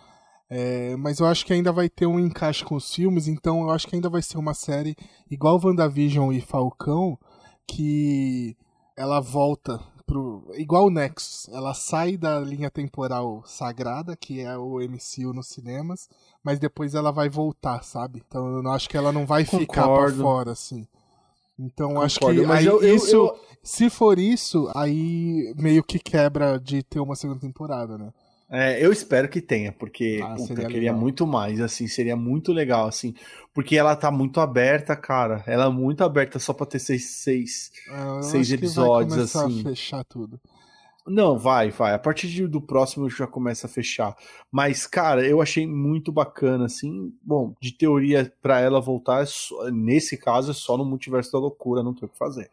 É... 0.49 0.97
Mas 0.97 1.21
eu 1.21 1.27
acho 1.27 1.45
que 1.45 1.53
ainda 1.53 1.73
vai 1.73 1.89
ter 1.89 2.07
um 2.07 2.19
encaixe 2.19 2.65
com 2.65 2.75
os 2.77 2.95
filmes, 2.95 3.29
então 3.29 3.63
eu 3.63 3.71
acho 3.71 3.87
que 3.87 3.95
ainda 3.95 4.09
vai 4.09 4.23
ser 4.23 4.39
uma 4.39 4.55
série 4.55 4.97
igual 5.31 5.61
WandaVision 5.63 6.33
e 6.33 6.41
Falcão, 6.41 7.19
que 7.67 8.57
ela 8.97 9.21
volta 9.21 9.81
pro. 10.11 10.51
igual 10.57 10.87
o 10.87 10.91
Nexus. 10.91 11.49
Ela 11.53 11.73
sai 11.73 12.17
da 12.17 12.41
linha 12.41 12.71
temporal 12.71 13.43
sagrada, 13.47 14.17
que 14.17 14.41
é 14.41 14.57
o 14.57 14.79
MCU 14.81 15.33
nos 15.33 15.49
cinemas, 15.49 16.09
mas 16.43 16.59
depois 16.59 16.95
ela 16.95 17.13
vai 17.13 17.29
voltar, 17.29 17.83
sabe? 17.85 18.23
Então 18.27 18.47
eu 18.57 18.63
não 18.63 18.73
acho 18.73 18.89
que 18.89 18.97
ela 18.97 19.13
não 19.13 19.25
vai 19.25 19.45
Concordo. 19.45 19.67
ficar 19.67 19.89
pra 19.89 20.13
fora, 20.13 20.53
assim. 20.53 20.87
Então 21.61 21.89
Concordo, 21.89 22.07
acho 22.07 22.19
que 22.19 22.27
aí 22.27 22.67
eu, 22.67 22.83
isso, 22.83 23.15
eu, 23.15 23.27
eu... 23.27 23.41
se 23.63 23.91
for 23.91 24.19
isso, 24.19 24.71
aí 24.75 25.53
meio 25.57 25.85
que 25.85 25.99
quebra 25.99 26.59
de 26.59 26.83
ter 26.83 27.01
uma 27.01 27.15
segunda 27.15 27.41
temporada, 27.41 27.99
né? 27.99 28.11
É, 28.53 28.85
eu 28.85 28.91
espero 28.91 29.29
que 29.29 29.41
tenha, 29.41 29.71
porque 29.71 30.21
ah, 30.25 30.35
puta, 30.35 30.61
eu 30.61 30.69
queria 30.69 30.93
muito 30.93 31.25
mais, 31.25 31.61
assim, 31.61 31.87
seria 31.87 32.17
muito 32.17 32.53
legal, 32.53 32.89
assim, 32.89 33.15
porque 33.55 33.77
ela 33.77 33.95
tá 33.95 34.11
muito 34.11 34.41
aberta, 34.41 34.97
cara. 34.97 35.45
Ela 35.47 35.67
é 35.67 35.69
muito 35.69 36.03
aberta 36.03 36.41
só 36.41 36.53
pra 36.53 36.67
ter 36.67 36.81
seis, 36.81 37.11
seis, 37.11 37.71
é, 37.89 38.23
seis 38.23 38.51
episódios, 38.51 39.17
assim. 39.19 39.61
A 39.61 39.63
fechar 39.63 40.05
tudo. 40.05 40.41
Não, 41.07 41.39
vai, 41.39 41.71
vai. 41.71 41.95
A 41.95 41.99
partir 41.99 42.47
do 42.47 42.61
próximo 42.61 43.09
já 43.09 43.27
começa 43.27 43.67
a 43.67 43.71
fechar. 43.71 44.17
Mas, 44.51 44.87
cara, 44.87 45.27
eu 45.27 45.41
achei 45.41 45.67
muito 45.67 46.13
bacana, 46.13 46.67
assim. 46.67 47.13
Bom, 47.23 47.55
de 47.61 47.73
teoria, 47.73 48.33
para 48.43 48.61
ela 48.61 48.81
voltar, 48.81 49.23
é 49.23 49.27
só, 49.27 49.71
nesse 49.71 50.17
caso, 50.17 50.51
é 50.51 50.55
só 50.55 50.77
no 50.77 50.85
multiverso 50.85 51.33
da 51.33 51.39
loucura, 51.39 51.83
não 51.83 51.95
tem 51.95 52.07
o 52.07 52.09
que 52.09 52.19
fazer. 52.19 52.51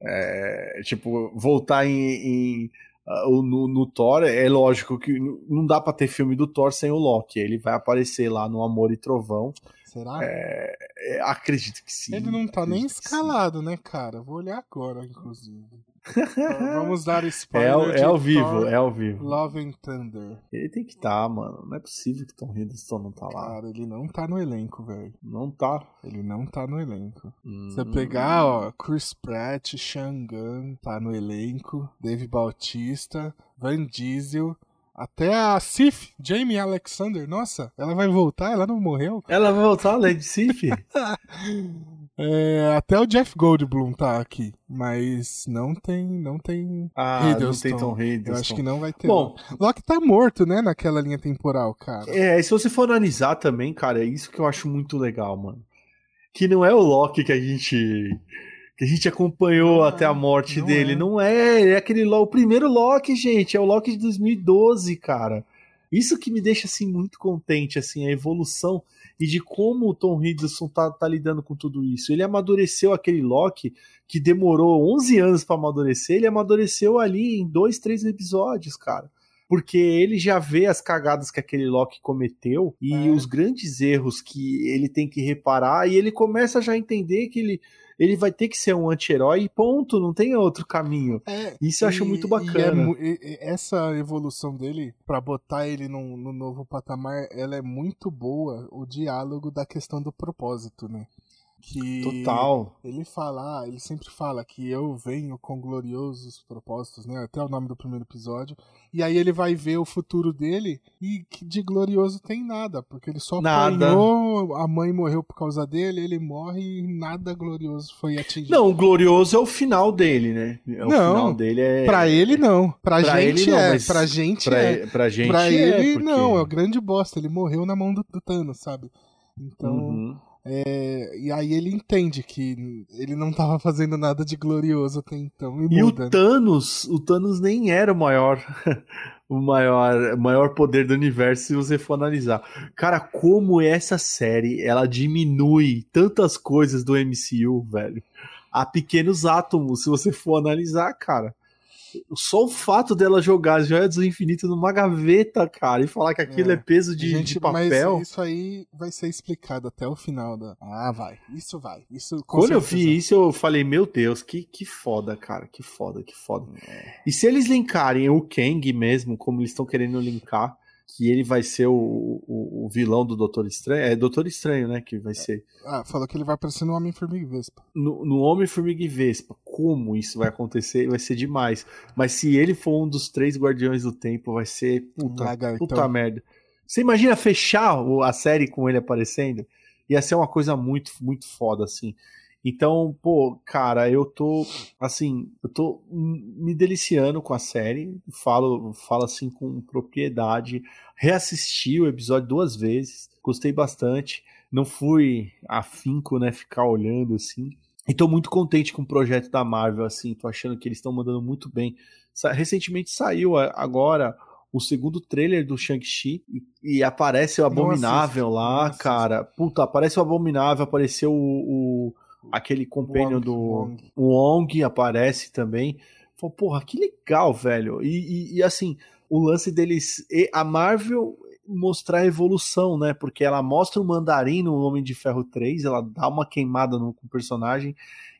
É. 0.00 0.78
É, 0.78 0.82
tipo, 0.82 1.30
voltar 1.34 1.86
em. 1.86 2.00
em 2.00 2.70
uh, 3.06 3.42
no, 3.42 3.68
no, 3.68 3.86
Thor, 3.86 4.24
é 4.24 4.48
lógico 4.48 4.98
que 4.98 5.18
não 5.48 5.64
dá 5.64 5.80
para 5.80 5.92
ter 5.92 6.08
filme 6.08 6.34
do 6.34 6.46
Thor 6.46 6.72
sem 6.72 6.90
o 6.90 6.96
Loki. 6.96 7.38
Ele 7.38 7.56
vai 7.56 7.74
aparecer 7.74 8.30
lá 8.30 8.48
no 8.48 8.62
Amor 8.62 8.92
e 8.92 8.96
Trovão. 8.96 9.54
Será? 9.84 10.18
É, 10.22 10.76
é, 10.98 11.20
acredito 11.22 11.82
que 11.84 11.92
sim. 11.92 12.14
Ele 12.14 12.30
não 12.30 12.46
tá 12.46 12.66
nem 12.66 12.84
escalado, 12.84 13.62
né, 13.62 13.78
cara? 13.82 14.20
Vou 14.20 14.36
olhar 14.36 14.58
agora, 14.58 15.04
inclusive. 15.04 15.64
Vamos 16.74 17.04
dar 17.04 17.24
spoiler. 17.24 17.96
É, 17.96 18.00
é 18.00 18.04
ao 18.04 18.18
vivo, 18.18 18.48
Thor, 18.48 18.68
é 18.68 18.74
ao 18.74 18.90
vivo. 18.90 19.24
Love 19.24 19.60
and 19.60 19.72
Thunder. 19.82 20.38
Ele 20.52 20.68
tem 20.68 20.84
que 20.84 20.92
estar, 20.92 21.22
tá, 21.22 21.28
mano. 21.28 21.64
Não 21.66 21.76
é 21.76 21.80
possível 21.80 22.26
que 22.26 22.34
Tom 22.34 22.52
Hiddleston 22.54 22.98
não 22.98 23.12
tá 23.12 23.26
lá. 23.26 23.46
Cara, 23.46 23.68
ele 23.68 23.86
não 23.86 24.06
tá 24.06 24.26
no 24.28 24.38
elenco, 24.38 24.84
velho. 24.84 25.14
Não 25.22 25.50
tá. 25.50 25.82
Ele 26.04 26.22
não 26.22 26.46
tá 26.46 26.66
no 26.66 26.80
elenco. 26.80 27.32
Hum. 27.44 27.70
Você 27.70 27.84
pegar, 27.84 28.44
ó, 28.44 28.72
Chris 28.72 29.12
Pratt, 29.12 29.76
Shangan 29.76 30.76
tá 30.82 31.00
no 31.00 31.14
elenco, 31.14 31.88
Dave 32.00 32.26
Bautista, 32.26 33.34
Van 33.58 33.84
Diesel, 33.86 34.56
até 34.94 35.34
a 35.34 35.60
Sif, 35.60 36.14
Jamie 36.18 36.58
Alexander, 36.58 37.28
nossa, 37.28 37.70
ela 37.76 37.94
vai 37.94 38.08
voltar? 38.08 38.52
Ela 38.52 38.66
não 38.66 38.80
morreu? 38.80 39.22
Ela 39.28 39.52
vai 39.52 39.62
voltar, 39.62 39.96
Lady 39.96 40.22
Sif? 40.22 40.70
É, 42.18 42.74
até 42.74 42.98
o 42.98 43.06
Jeff 43.06 43.34
Goldblum 43.36 43.92
tá 43.92 44.18
aqui, 44.18 44.54
mas 44.66 45.44
não 45.46 45.74
tem, 45.74 46.06
não 46.06 46.38
tem 46.38 46.90
ah, 46.96 47.30
Hiddleston. 47.30 47.68
não 47.68 47.76
tem 47.78 47.86
Tom 47.86 48.00
Hiddleston. 48.00 48.32
Eu 48.32 48.40
acho 48.40 48.54
que 48.54 48.62
não 48.62 48.80
vai 48.80 48.92
ter. 48.92 49.06
Bom, 49.06 49.36
não. 49.50 49.66
Loki 49.66 49.82
tá 49.82 50.00
morto, 50.00 50.46
né, 50.46 50.62
naquela 50.62 51.02
linha 51.02 51.18
temporal, 51.18 51.74
cara. 51.74 52.10
É, 52.10 52.40
e 52.40 52.42
se 52.42 52.50
você 52.50 52.70
for 52.70 52.84
analisar 52.84 53.36
também, 53.36 53.74
cara, 53.74 54.02
é 54.02 54.06
isso 54.06 54.30
que 54.30 54.38
eu 54.38 54.46
acho 54.46 54.66
muito 54.66 54.96
legal, 54.96 55.36
mano. 55.36 55.62
Que 56.32 56.48
não 56.48 56.64
é 56.64 56.72
o 56.72 56.80
Loki 56.80 57.22
que 57.22 57.32
a 57.32 57.40
gente 57.40 58.18
que 58.78 58.84
a 58.84 58.88
gente 58.88 59.08
acompanhou 59.08 59.78
não 59.78 59.84
até 59.84 60.04
a 60.04 60.12
morte 60.12 60.60
não 60.60 60.66
dele, 60.66 60.92
é. 60.92 60.96
não 60.96 61.20
é, 61.20 61.70
é 61.70 61.76
aquele 61.76 62.04
o 62.06 62.26
primeiro 62.26 62.68
Loki, 62.68 63.14
gente, 63.14 63.56
é 63.56 63.60
o 63.60 63.64
Loki 63.64 63.92
de 63.92 63.98
2012, 63.98 64.96
cara. 64.96 65.44
Isso 65.90 66.18
que 66.18 66.30
me 66.30 66.40
deixa 66.40 66.66
assim 66.66 66.86
muito 66.86 67.18
contente, 67.18 67.78
assim, 67.78 68.06
a 68.06 68.10
evolução 68.10 68.82
e 69.18 69.26
de 69.26 69.40
como 69.40 69.88
o 69.88 69.94
Tom 69.94 70.22
Hiddleston 70.22 70.68
tá, 70.68 70.90
tá 70.90 71.08
lidando 71.08 71.42
com 71.42 71.54
tudo 71.54 71.84
isso. 71.84 72.12
Ele 72.12 72.22
amadureceu 72.22 72.92
aquele 72.92 73.22
Loki 73.22 73.74
que 74.06 74.20
demorou 74.20 74.94
11 74.94 75.18
anos 75.18 75.44
para 75.44 75.56
amadurecer, 75.56 76.16
ele 76.16 76.26
amadureceu 76.26 76.98
ali 76.98 77.40
em 77.40 77.46
dois, 77.46 77.78
três 77.78 78.04
episódios, 78.04 78.76
cara. 78.76 79.10
Porque 79.48 79.78
ele 79.78 80.18
já 80.18 80.38
vê 80.38 80.66
as 80.66 80.80
cagadas 80.80 81.30
que 81.30 81.40
aquele 81.40 81.66
Loki 81.66 82.00
cometeu 82.00 82.74
e 82.80 82.92
é. 82.92 83.10
os 83.10 83.26
grandes 83.26 83.80
erros 83.80 84.20
que 84.20 84.68
ele 84.68 84.88
tem 84.88 85.08
que 85.08 85.20
reparar, 85.20 85.88
e 85.88 85.96
ele 85.96 86.10
começa 86.10 86.60
já 86.60 86.72
a 86.72 86.78
entender 86.78 87.28
que 87.28 87.38
ele, 87.38 87.60
ele 87.98 88.16
vai 88.16 88.32
ter 88.32 88.48
que 88.48 88.58
ser 88.58 88.74
um 88.74 88.90
anti-herói 88.90 89.42
e 89.42 89.48
ponto, 89.48 90.00
não 90.00 90.12
tem 90.12 90.34
outro 90.36 90.66
caminho. 90.66 91.22
É, 91.26 91.56
Isso 91.60 91.84
eu 91.84 91.88
acho 91.88 92.04
muito 92.04 92.26
é 92.26 92.30
bacana. 92.30 92.94
É, 92.98 93.50
essa 93.52 93.96
evolução 93.96 94.56
dele, 94.56 94.94
para 95.06 95.20
botar 95.20 95.68
ele 95.68 95.88
no, 95.88 96.16
no 96.16 96.32
novo 96.32 96.64
patamar, 96.64 97.28
ela 97.30 97.56
é 97.56 97.62
muito 97.62 98.10
boa, 98.10 98.68
o 98.70 98.84
diálogo 98.84 99.50
da 99.50 99.64
questão 99.64 100.02
do 100.02 100.12
propósito, 100.12 100.88
né? 100.88 101.06
Que 101.68 102.00
Total. 102.00 102.78
Ele 102.84 103.04
fala, 103.04 103.66
ele 103.66 103.80
sempre 103.80 104.08
fala 104.08 104.44
que 104.44 104.70
eu 104.70 104.94
venho 104.94 105.36
com 105.36 105.60
gloriosos 105.60 106.44
propósitos, 106.46 107.06
né? 107.06 107.24
Até 107.24 107.42
o 107.42 107.48
nome 107.48 107.66
do 107.66 107.74
primeiro 107.74 108.04
episódio. 108.04 108.56
E 108.94 109.02
aí 109.02 109.16
ele 109.16 109.32
vai 109.32 109.56
ver 109.56 109.76
o 109.76 109.84
futuro 109.84 110.32
dele 110.32 110.80
e 111.02 111.26
que 111.28 111.44
de 111.44 111.62
glorioso 111.62 112.22
tem 112.22 112.46
nada, 112.46 112.84
porque 112.84 113.10
ele 113.10 113.18
só 113.18 113.40
nada. 113.40 113.88
apanhou, 113.88 114.54
a 114.54 114.68
mãe 114.68 114.92
morreu 114.92 115.24
por 115.24 115.34
causa 115.34 115.66
dele, 115.66 116.04
ele 116.04 116.20
morre 116.20 116.60
e 116.60 116.82
nada 116.82 117.34
glorioso 117.34 117.92
foi 118.00 118.16
atingido. 118.16 118.52
Não, 118.52 118.68
o 118.68 118.74
glorioso 118.74 119.34
é 119.34 119.38
o 119.40 119.44
final 119.44 119.90
dele, 119.90 120.32
né? 120.32 120.60
É 120.68 120.84
o 120.84 120.88
não, 120.88 121.14
final 121.14 121.34
dele 121.34 121.60
é 121.62 121.84
Pra 121.84 122.08
ele 122.08 122.36
não, 122.36 122.70
pra, 122.80 123.00
pra 123.00 123.20
gente 123.20 123.50
não, 123.50 123.58
é, 123.58 123.78
pra 123.80 124.06
gente 124.06 124.48
pra, 124.48 124.58
é. 124.62 124.86
Pra 124.86 125.08
gente 125.08 125.28
pra 125.28 125.50
é, 125.50 125.52
ele 125.52 125.92
porque... 125.94 126.04
não, 126.04 126.36
é 126.36 126.40
o 126.40 126.46
grande 126.46 126.80
bosta, 126.80 127.18
ele 127.18 127.28
morreu 127.28 127.66
na 127.66 127.74
mão 127.74 127.92
do, 127.92 128.06
do 128.08 128.20
Thanos, 128.20 128.60
sabe? 128.60 128.88
Então, 129.36 129.74
uhum. 129.74 130.16
É, 130.48 131.18
e 131.18 131.32
aí 131.32 131.52
ele 131.52 131.70
entende 131.70 132.22
que 132.22 132.86
ele 132.90 133.16
não 133.16 133.30
estava 133.30 133.58
fazendo 133.58 133.98
nada 133.98 134.24
de 134.24 134.36
glorioso 134.36 135.00
até 135.00 135.16
então. 135.16 135.60
E, 135.60 135.64
e 135.64 135.82
muda, 135.82 136.02
o 136.02 136.04
né? 136.04 136.10
Thanos, 136.10 136.84
o 136.84 137.00
Thanos 137.00 137.40
nem 137.40 137.72
era 137.72 137.92
o 137.92 137.96
maior, 137.96 138.40
o 139.28 139.40
maior, 139.40 140.16
maior 140.16 140.54
poder 140.54 140.86
do 140.86 140.94
universo 140.94 141.46
se 141.46 141.54
você 141.54 141.76
for 141.76 141.94
analisar. 141.94 142.42
Cara, 142.76 143.00
como 143.00 143.60
essa 143.60 143.98
série 143.98 144.62
ela 144.62 144.86
diminui 144.86 145.84
tantas 145.92 146.36
coisas 146.36 146.84
do 146.84 146.94
MCU, 146.94 147.66
velho, 147.68 148.00
a 148.52 148.64
pequenos 148.64 149.26
átomos, 149.26 149.82
se 149.82 149.90
você 149.90 150.12
for 150.12 150.38
analisar, 150.38 150.94
cara 150.94 151.34
só 152.14 152.44
o 152.44 152.48
fato 152.48 152.94
dela 152.94 153.22
jogar 153.22 153.60
as 153.60 153.68
joias 153.68 153.94
do 153.94 154.04
infinito 154.04 154.46
numa 154.46 154.72
gaveta, 154.72 155.48
cara, 155.48 155.82
e 155.82 155.86
falar 155.86 156.14
que 156.14 156.22
aquilo 156.22 156.50
é, 156.50 156.54
é 156.54 156.56
peso 156.56 156.96
de, 156.96 157.08
Gente, 157.08 157.34
de 157.34 157.40
papel. 157.40 157.98
Mas 157.98 158.08
isso 158.08 158.20
aí 158.20 158.66
vai 158.72 158.90
ser 158.90 159.08
explicado 159.08 159.68
até 159.68 159.86
o 159.86 159.96
final 159.96 160.36
da. 160.36 160.56
Ah, 160.60 160.92
vai. 160.92 161.18
Isso 161.34 161.58
vai. 161.58 161.84
Isso 161.90 162.22
Quando 162.26 162.52
eu 162.52 162.60
vi 162.60 162.96
isso, 162.96 163.14
eu 163.14 163.32
falei, 163.32 163.64
meu 163.64 163.86
Deus, 163.86 164.22
que, 164.22 164.42
que 164.42 164.64
foda, 164.64 165.16
cara. 165.16 165.46
Que 165.46 165.62
foda, 165.62 166.02
que 166.02 166.14
foda. 166.14 166.46
É. 166.66 167.00
E 167.06 167.12
se 167.12 167.26
eles 167.26 167.46
linkarem 167.46 168.08
o 168.08 168.20
Kang 168.20 168.72
mesmo, 168.72 169.16
como 169.16 169.40
eles 169.40 169.50
estão 169.50 169.66
querendo 169.66 170.00
linkar, 170.00 170.56
que 170.86 171.10
ele 171.10 171.24
vai 171.24 171.42
ser 171.42 171.66
o, 171.66 171.74
o, 171.74 172.64
o, 172.64 172.68
vilão 172.68 173.04
do 173.04 173.16
Doutor 173.16 173.46
Estranho. 173.46 173.82
É 173.82 173.96
Doutor 173.96 174.26
Estranho, 174.26 174.68
né? 174.68 174.80
Que 174.80 174.98
vai 174.98 175.14
ser. 175.14 175.44
Ah, 175.64 175.84
falou 175.84 176.06
que 176.06 176.16
ele 176.16 176.24
vai 176.24 176.36
aparecer 176.36 176.64
no 176.64 176.74
Homem-Formiga 176.74 177.24
e 177.24 177.28
Vespa. 177.28 177.62
No, 177.74 178.04
no 178.04 178.18
Homem-Formiga 178.20 178.82
e 178.82 178.88
Vespa. 178.88 179.36
Como 179.44 179.96
isso 179.96 180.18
vai 180.18 180.28
acontecer? 180.28 180.88
Vai 180.88 180.98
ser 180.98 181.16
demais. 181.16 181.66
Mas 181.96 182.12
se 182.12 182.36
ele 182.36 182.54
for 182.54 182.84
um 182.84 182.88
dos 182.88 183.08
três 183.08 183.36
Guardiões 183.36 183.82
do 183.82 183.92
Tempo, 183.92 184.34
vai 184.34 184.46
ser 184.46 184.82
puta, 184.96 185.36
puta 185.58 185.88
merda. 185.88 186.22
Você 186.66 186.80
imagina 186.80 187.16
fechar 187.16 187.76
a 188.02 188.12
série 188.12 188.48
com 188.48 188.68
ele 188.68 188.78
aparecendo? 188.78 189.46
Ia 189.88 190.00
ser 190.00 190.14
uma 190.14 190.26
coisa 190.26 190.56
muito, 190.56 190.92
muito 191.00 191.26
foda, 191.28 191.64
assim. 191.64 191.94
Então, 192.48 192.96
pô, 193.02 193.40
cara, 193.44 193.90
eu 193.90 194.04
tô 194.04 194.46
assim, 194.78 195.28
eu 195.42 195.48
tô 195.48 195.82
me 195.90 196.54
deliciando 196.54 197.20
com 197.20 197.34
a 197.34 197.40
série, 197.40 198.00
falo, 198.22 198.72
falo 198.72 199.02
assim 199.02 199.28
com 199.28 199.60
propriedade. 199.62 200.62
Reassisti 200.94 201.80
o 201.80 201.88
episódio 201.88 202.28
duas 202.28 202.54
vezes, 202.54 203.10
gostei 203.20 203.52
bastante. 203.52 204.22
Não 204.50 204.64
fui 204.64 205.32
afinco, 205.48 206.20
né, 206.20 206.30
ficar 206.30 206.64
olhando 206.64 207.16
assim. 207.16 207.50
E 207.88 207.92
tô 207.92 208.06
muito 208.06 208.30
contente 208.30 208.72
com 208.72 208.82
o 208.82 208.86
projeto 208.86 209.28
da 209.28 209.42
Marvel, 209.42 209.84
assim, 209.84 210.14
tô 210.14 210.28
achando 210.28 210.56
que 210.56 210.68
eles 210.68 210.78
estão 210.78 210.92
mandando 210.92 211.20
muito 211.20 211.50
bem. 211.52 211.74
Recentemente 212.32 212.90
saiu 212.90 213.36
agora 213.36 214.16
o 214.52 214.60
segundo 214.60 215.00
trailer 215.00 215.44
do 215.44 215.58
Shang-Chi 215.58 216.22
e, 216.28 216.76
e, 216.76 216.82
aparece 216.84 217.42
o 217.42 217.44
Abominável 217.44 218.30
lá, 218.30 218.70
cara. 218.70 219.24
Puta, 219.24 219.64
aparece 219.64 219.98
o 219.98 220.02
Abominável, 220.02 220.62
apareceu 220.62 221.12
o, 221.12 221.88
o 221.88 221.94
aquele 222.30 222.66
companion 222.66 223.20
do 223.20 223.76
Wong. 223.96 224.62
Aparece 224.62 225.32
também. 225.32 225.78
Falei, 226.16 226.36
porra, 226.36 226.64
que 226.64 226.78
legal, 226.78 227.32
velho. 227.32 227.82
E, 227.82 227.88
e, 227.88 228.36
e, 228.36 228.42
assim, 228.42 228.76
o 229.08 229.18
lance 229.18 229.52
deles. 229.52 230.06
A 230.32 230.44
Marvel 230.44 231.18
mostrar 231.46 231.98
a 231.98 232.06
evolução, 232.06 232.78
né? 232.78 232.92
Porque 232.92 233.24
ela 233.24 233.42
mostra 233.42 233.80
o 233.80 233.84
Mandarim 233.84 234.42
no 234.42 234.56
Homem 234.56 234.82
de 234.82 234.94
Ferro 234.94 235.24
3, 235.24 235.64
ela 235.64 235.80
dá 235.80 236.08
uma 236.08 236.26
queimada 236.26 236.78
no, 236.78 236.92
com 236.92 237.06
o 237.06 237.10
personagem. 237.10 237.74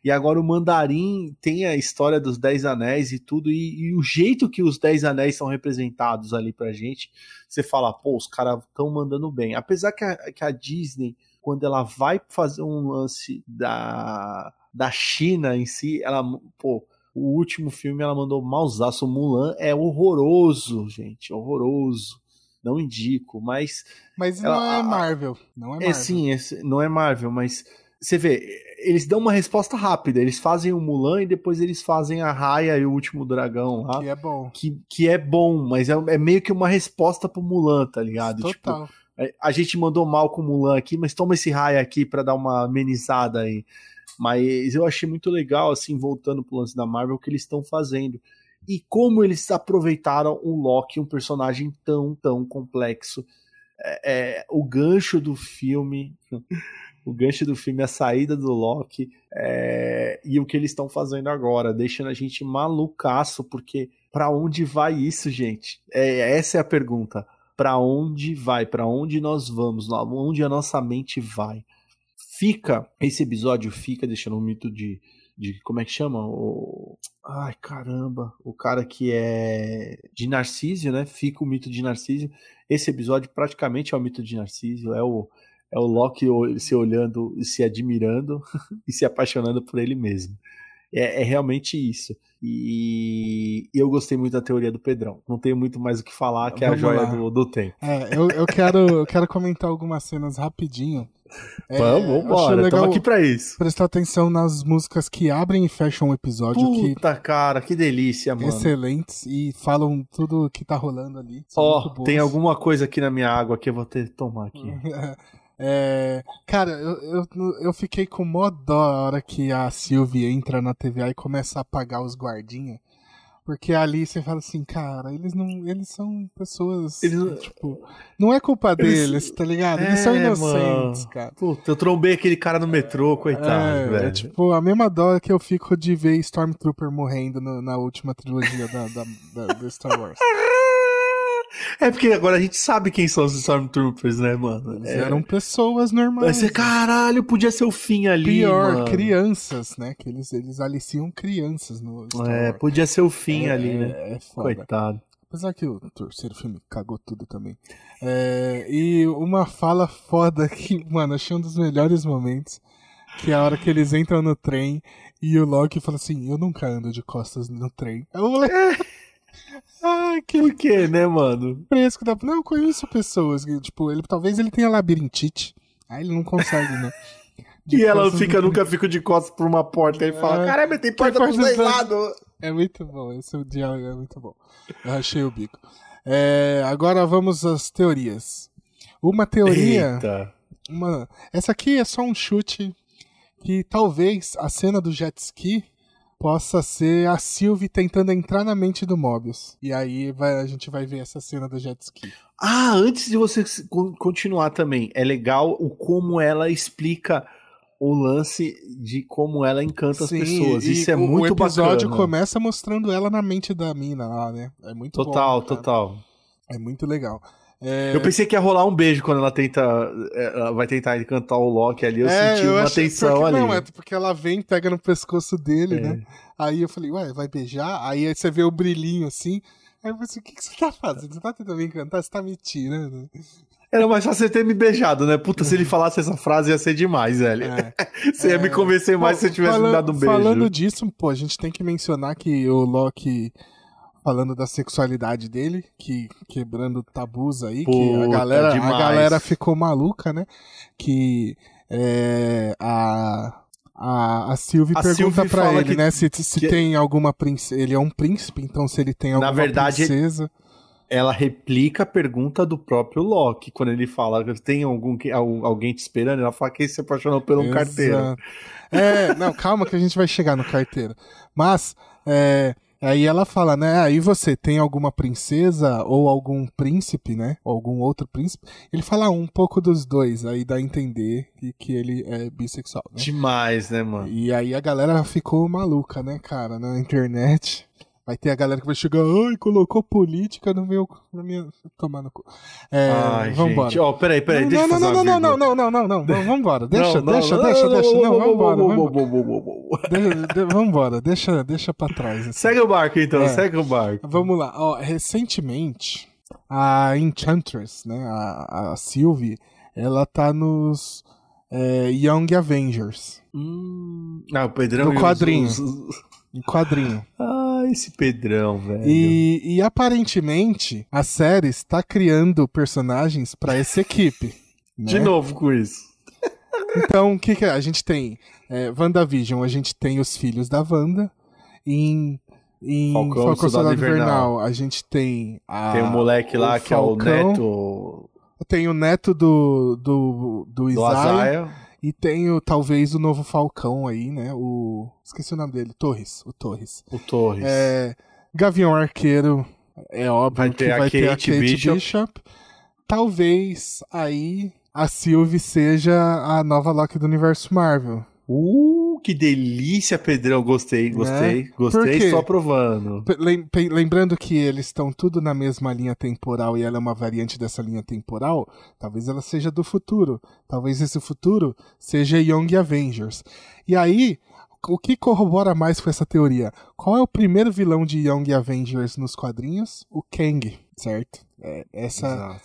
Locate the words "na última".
137.62-138.16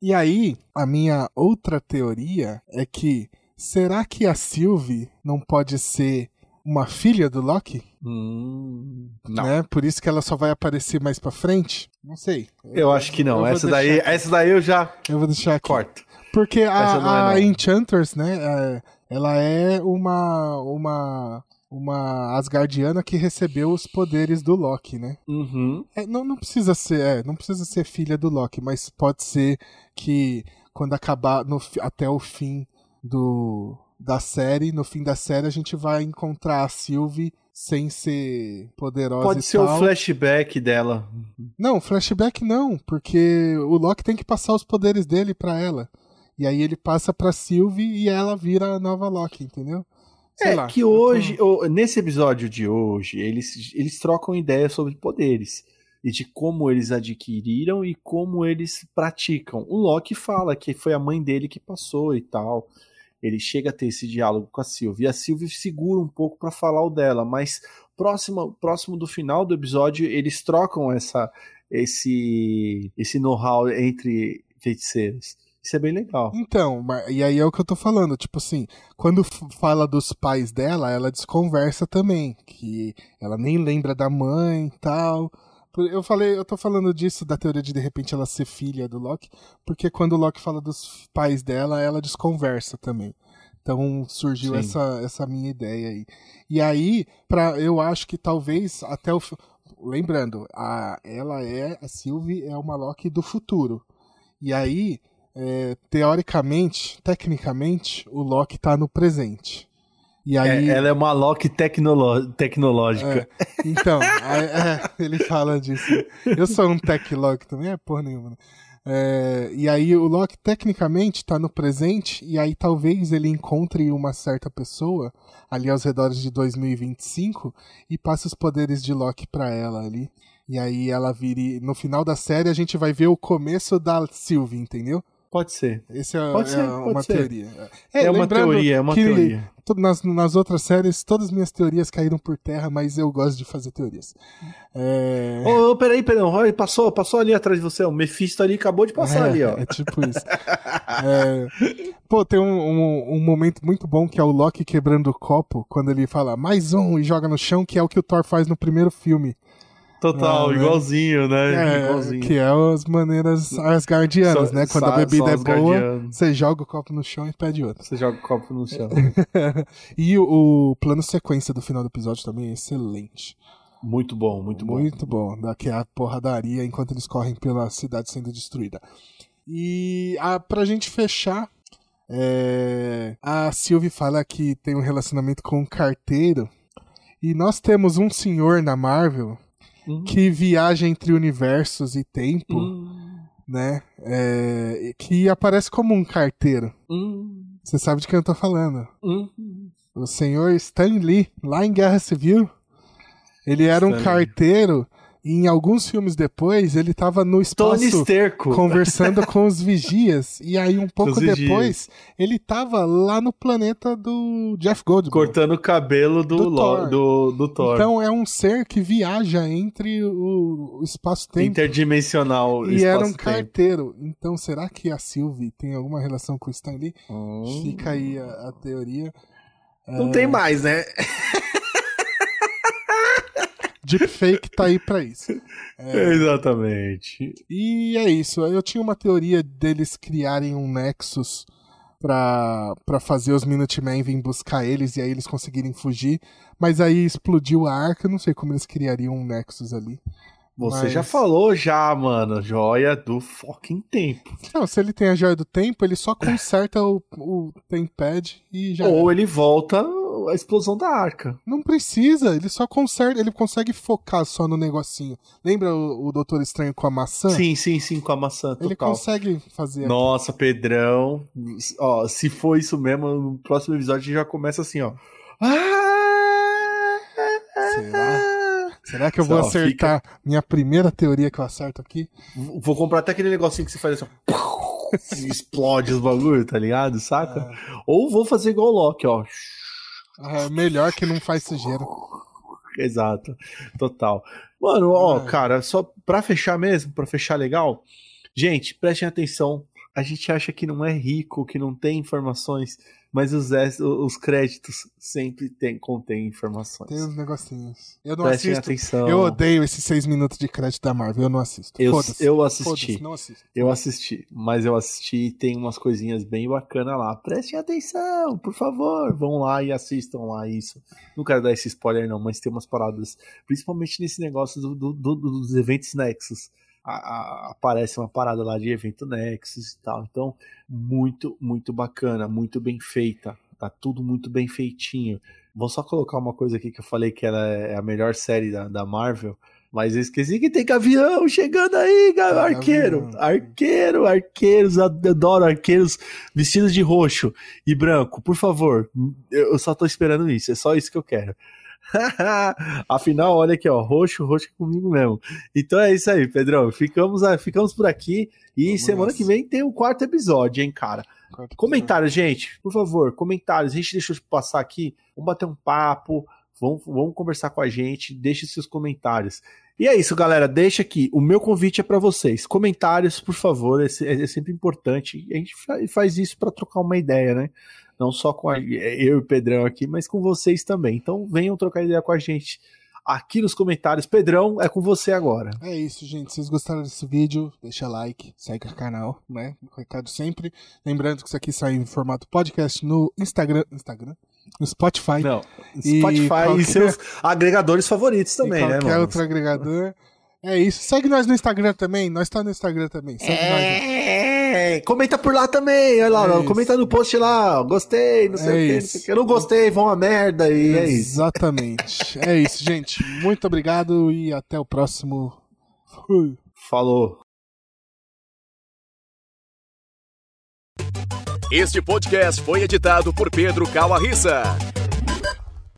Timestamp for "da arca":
260.76-261.38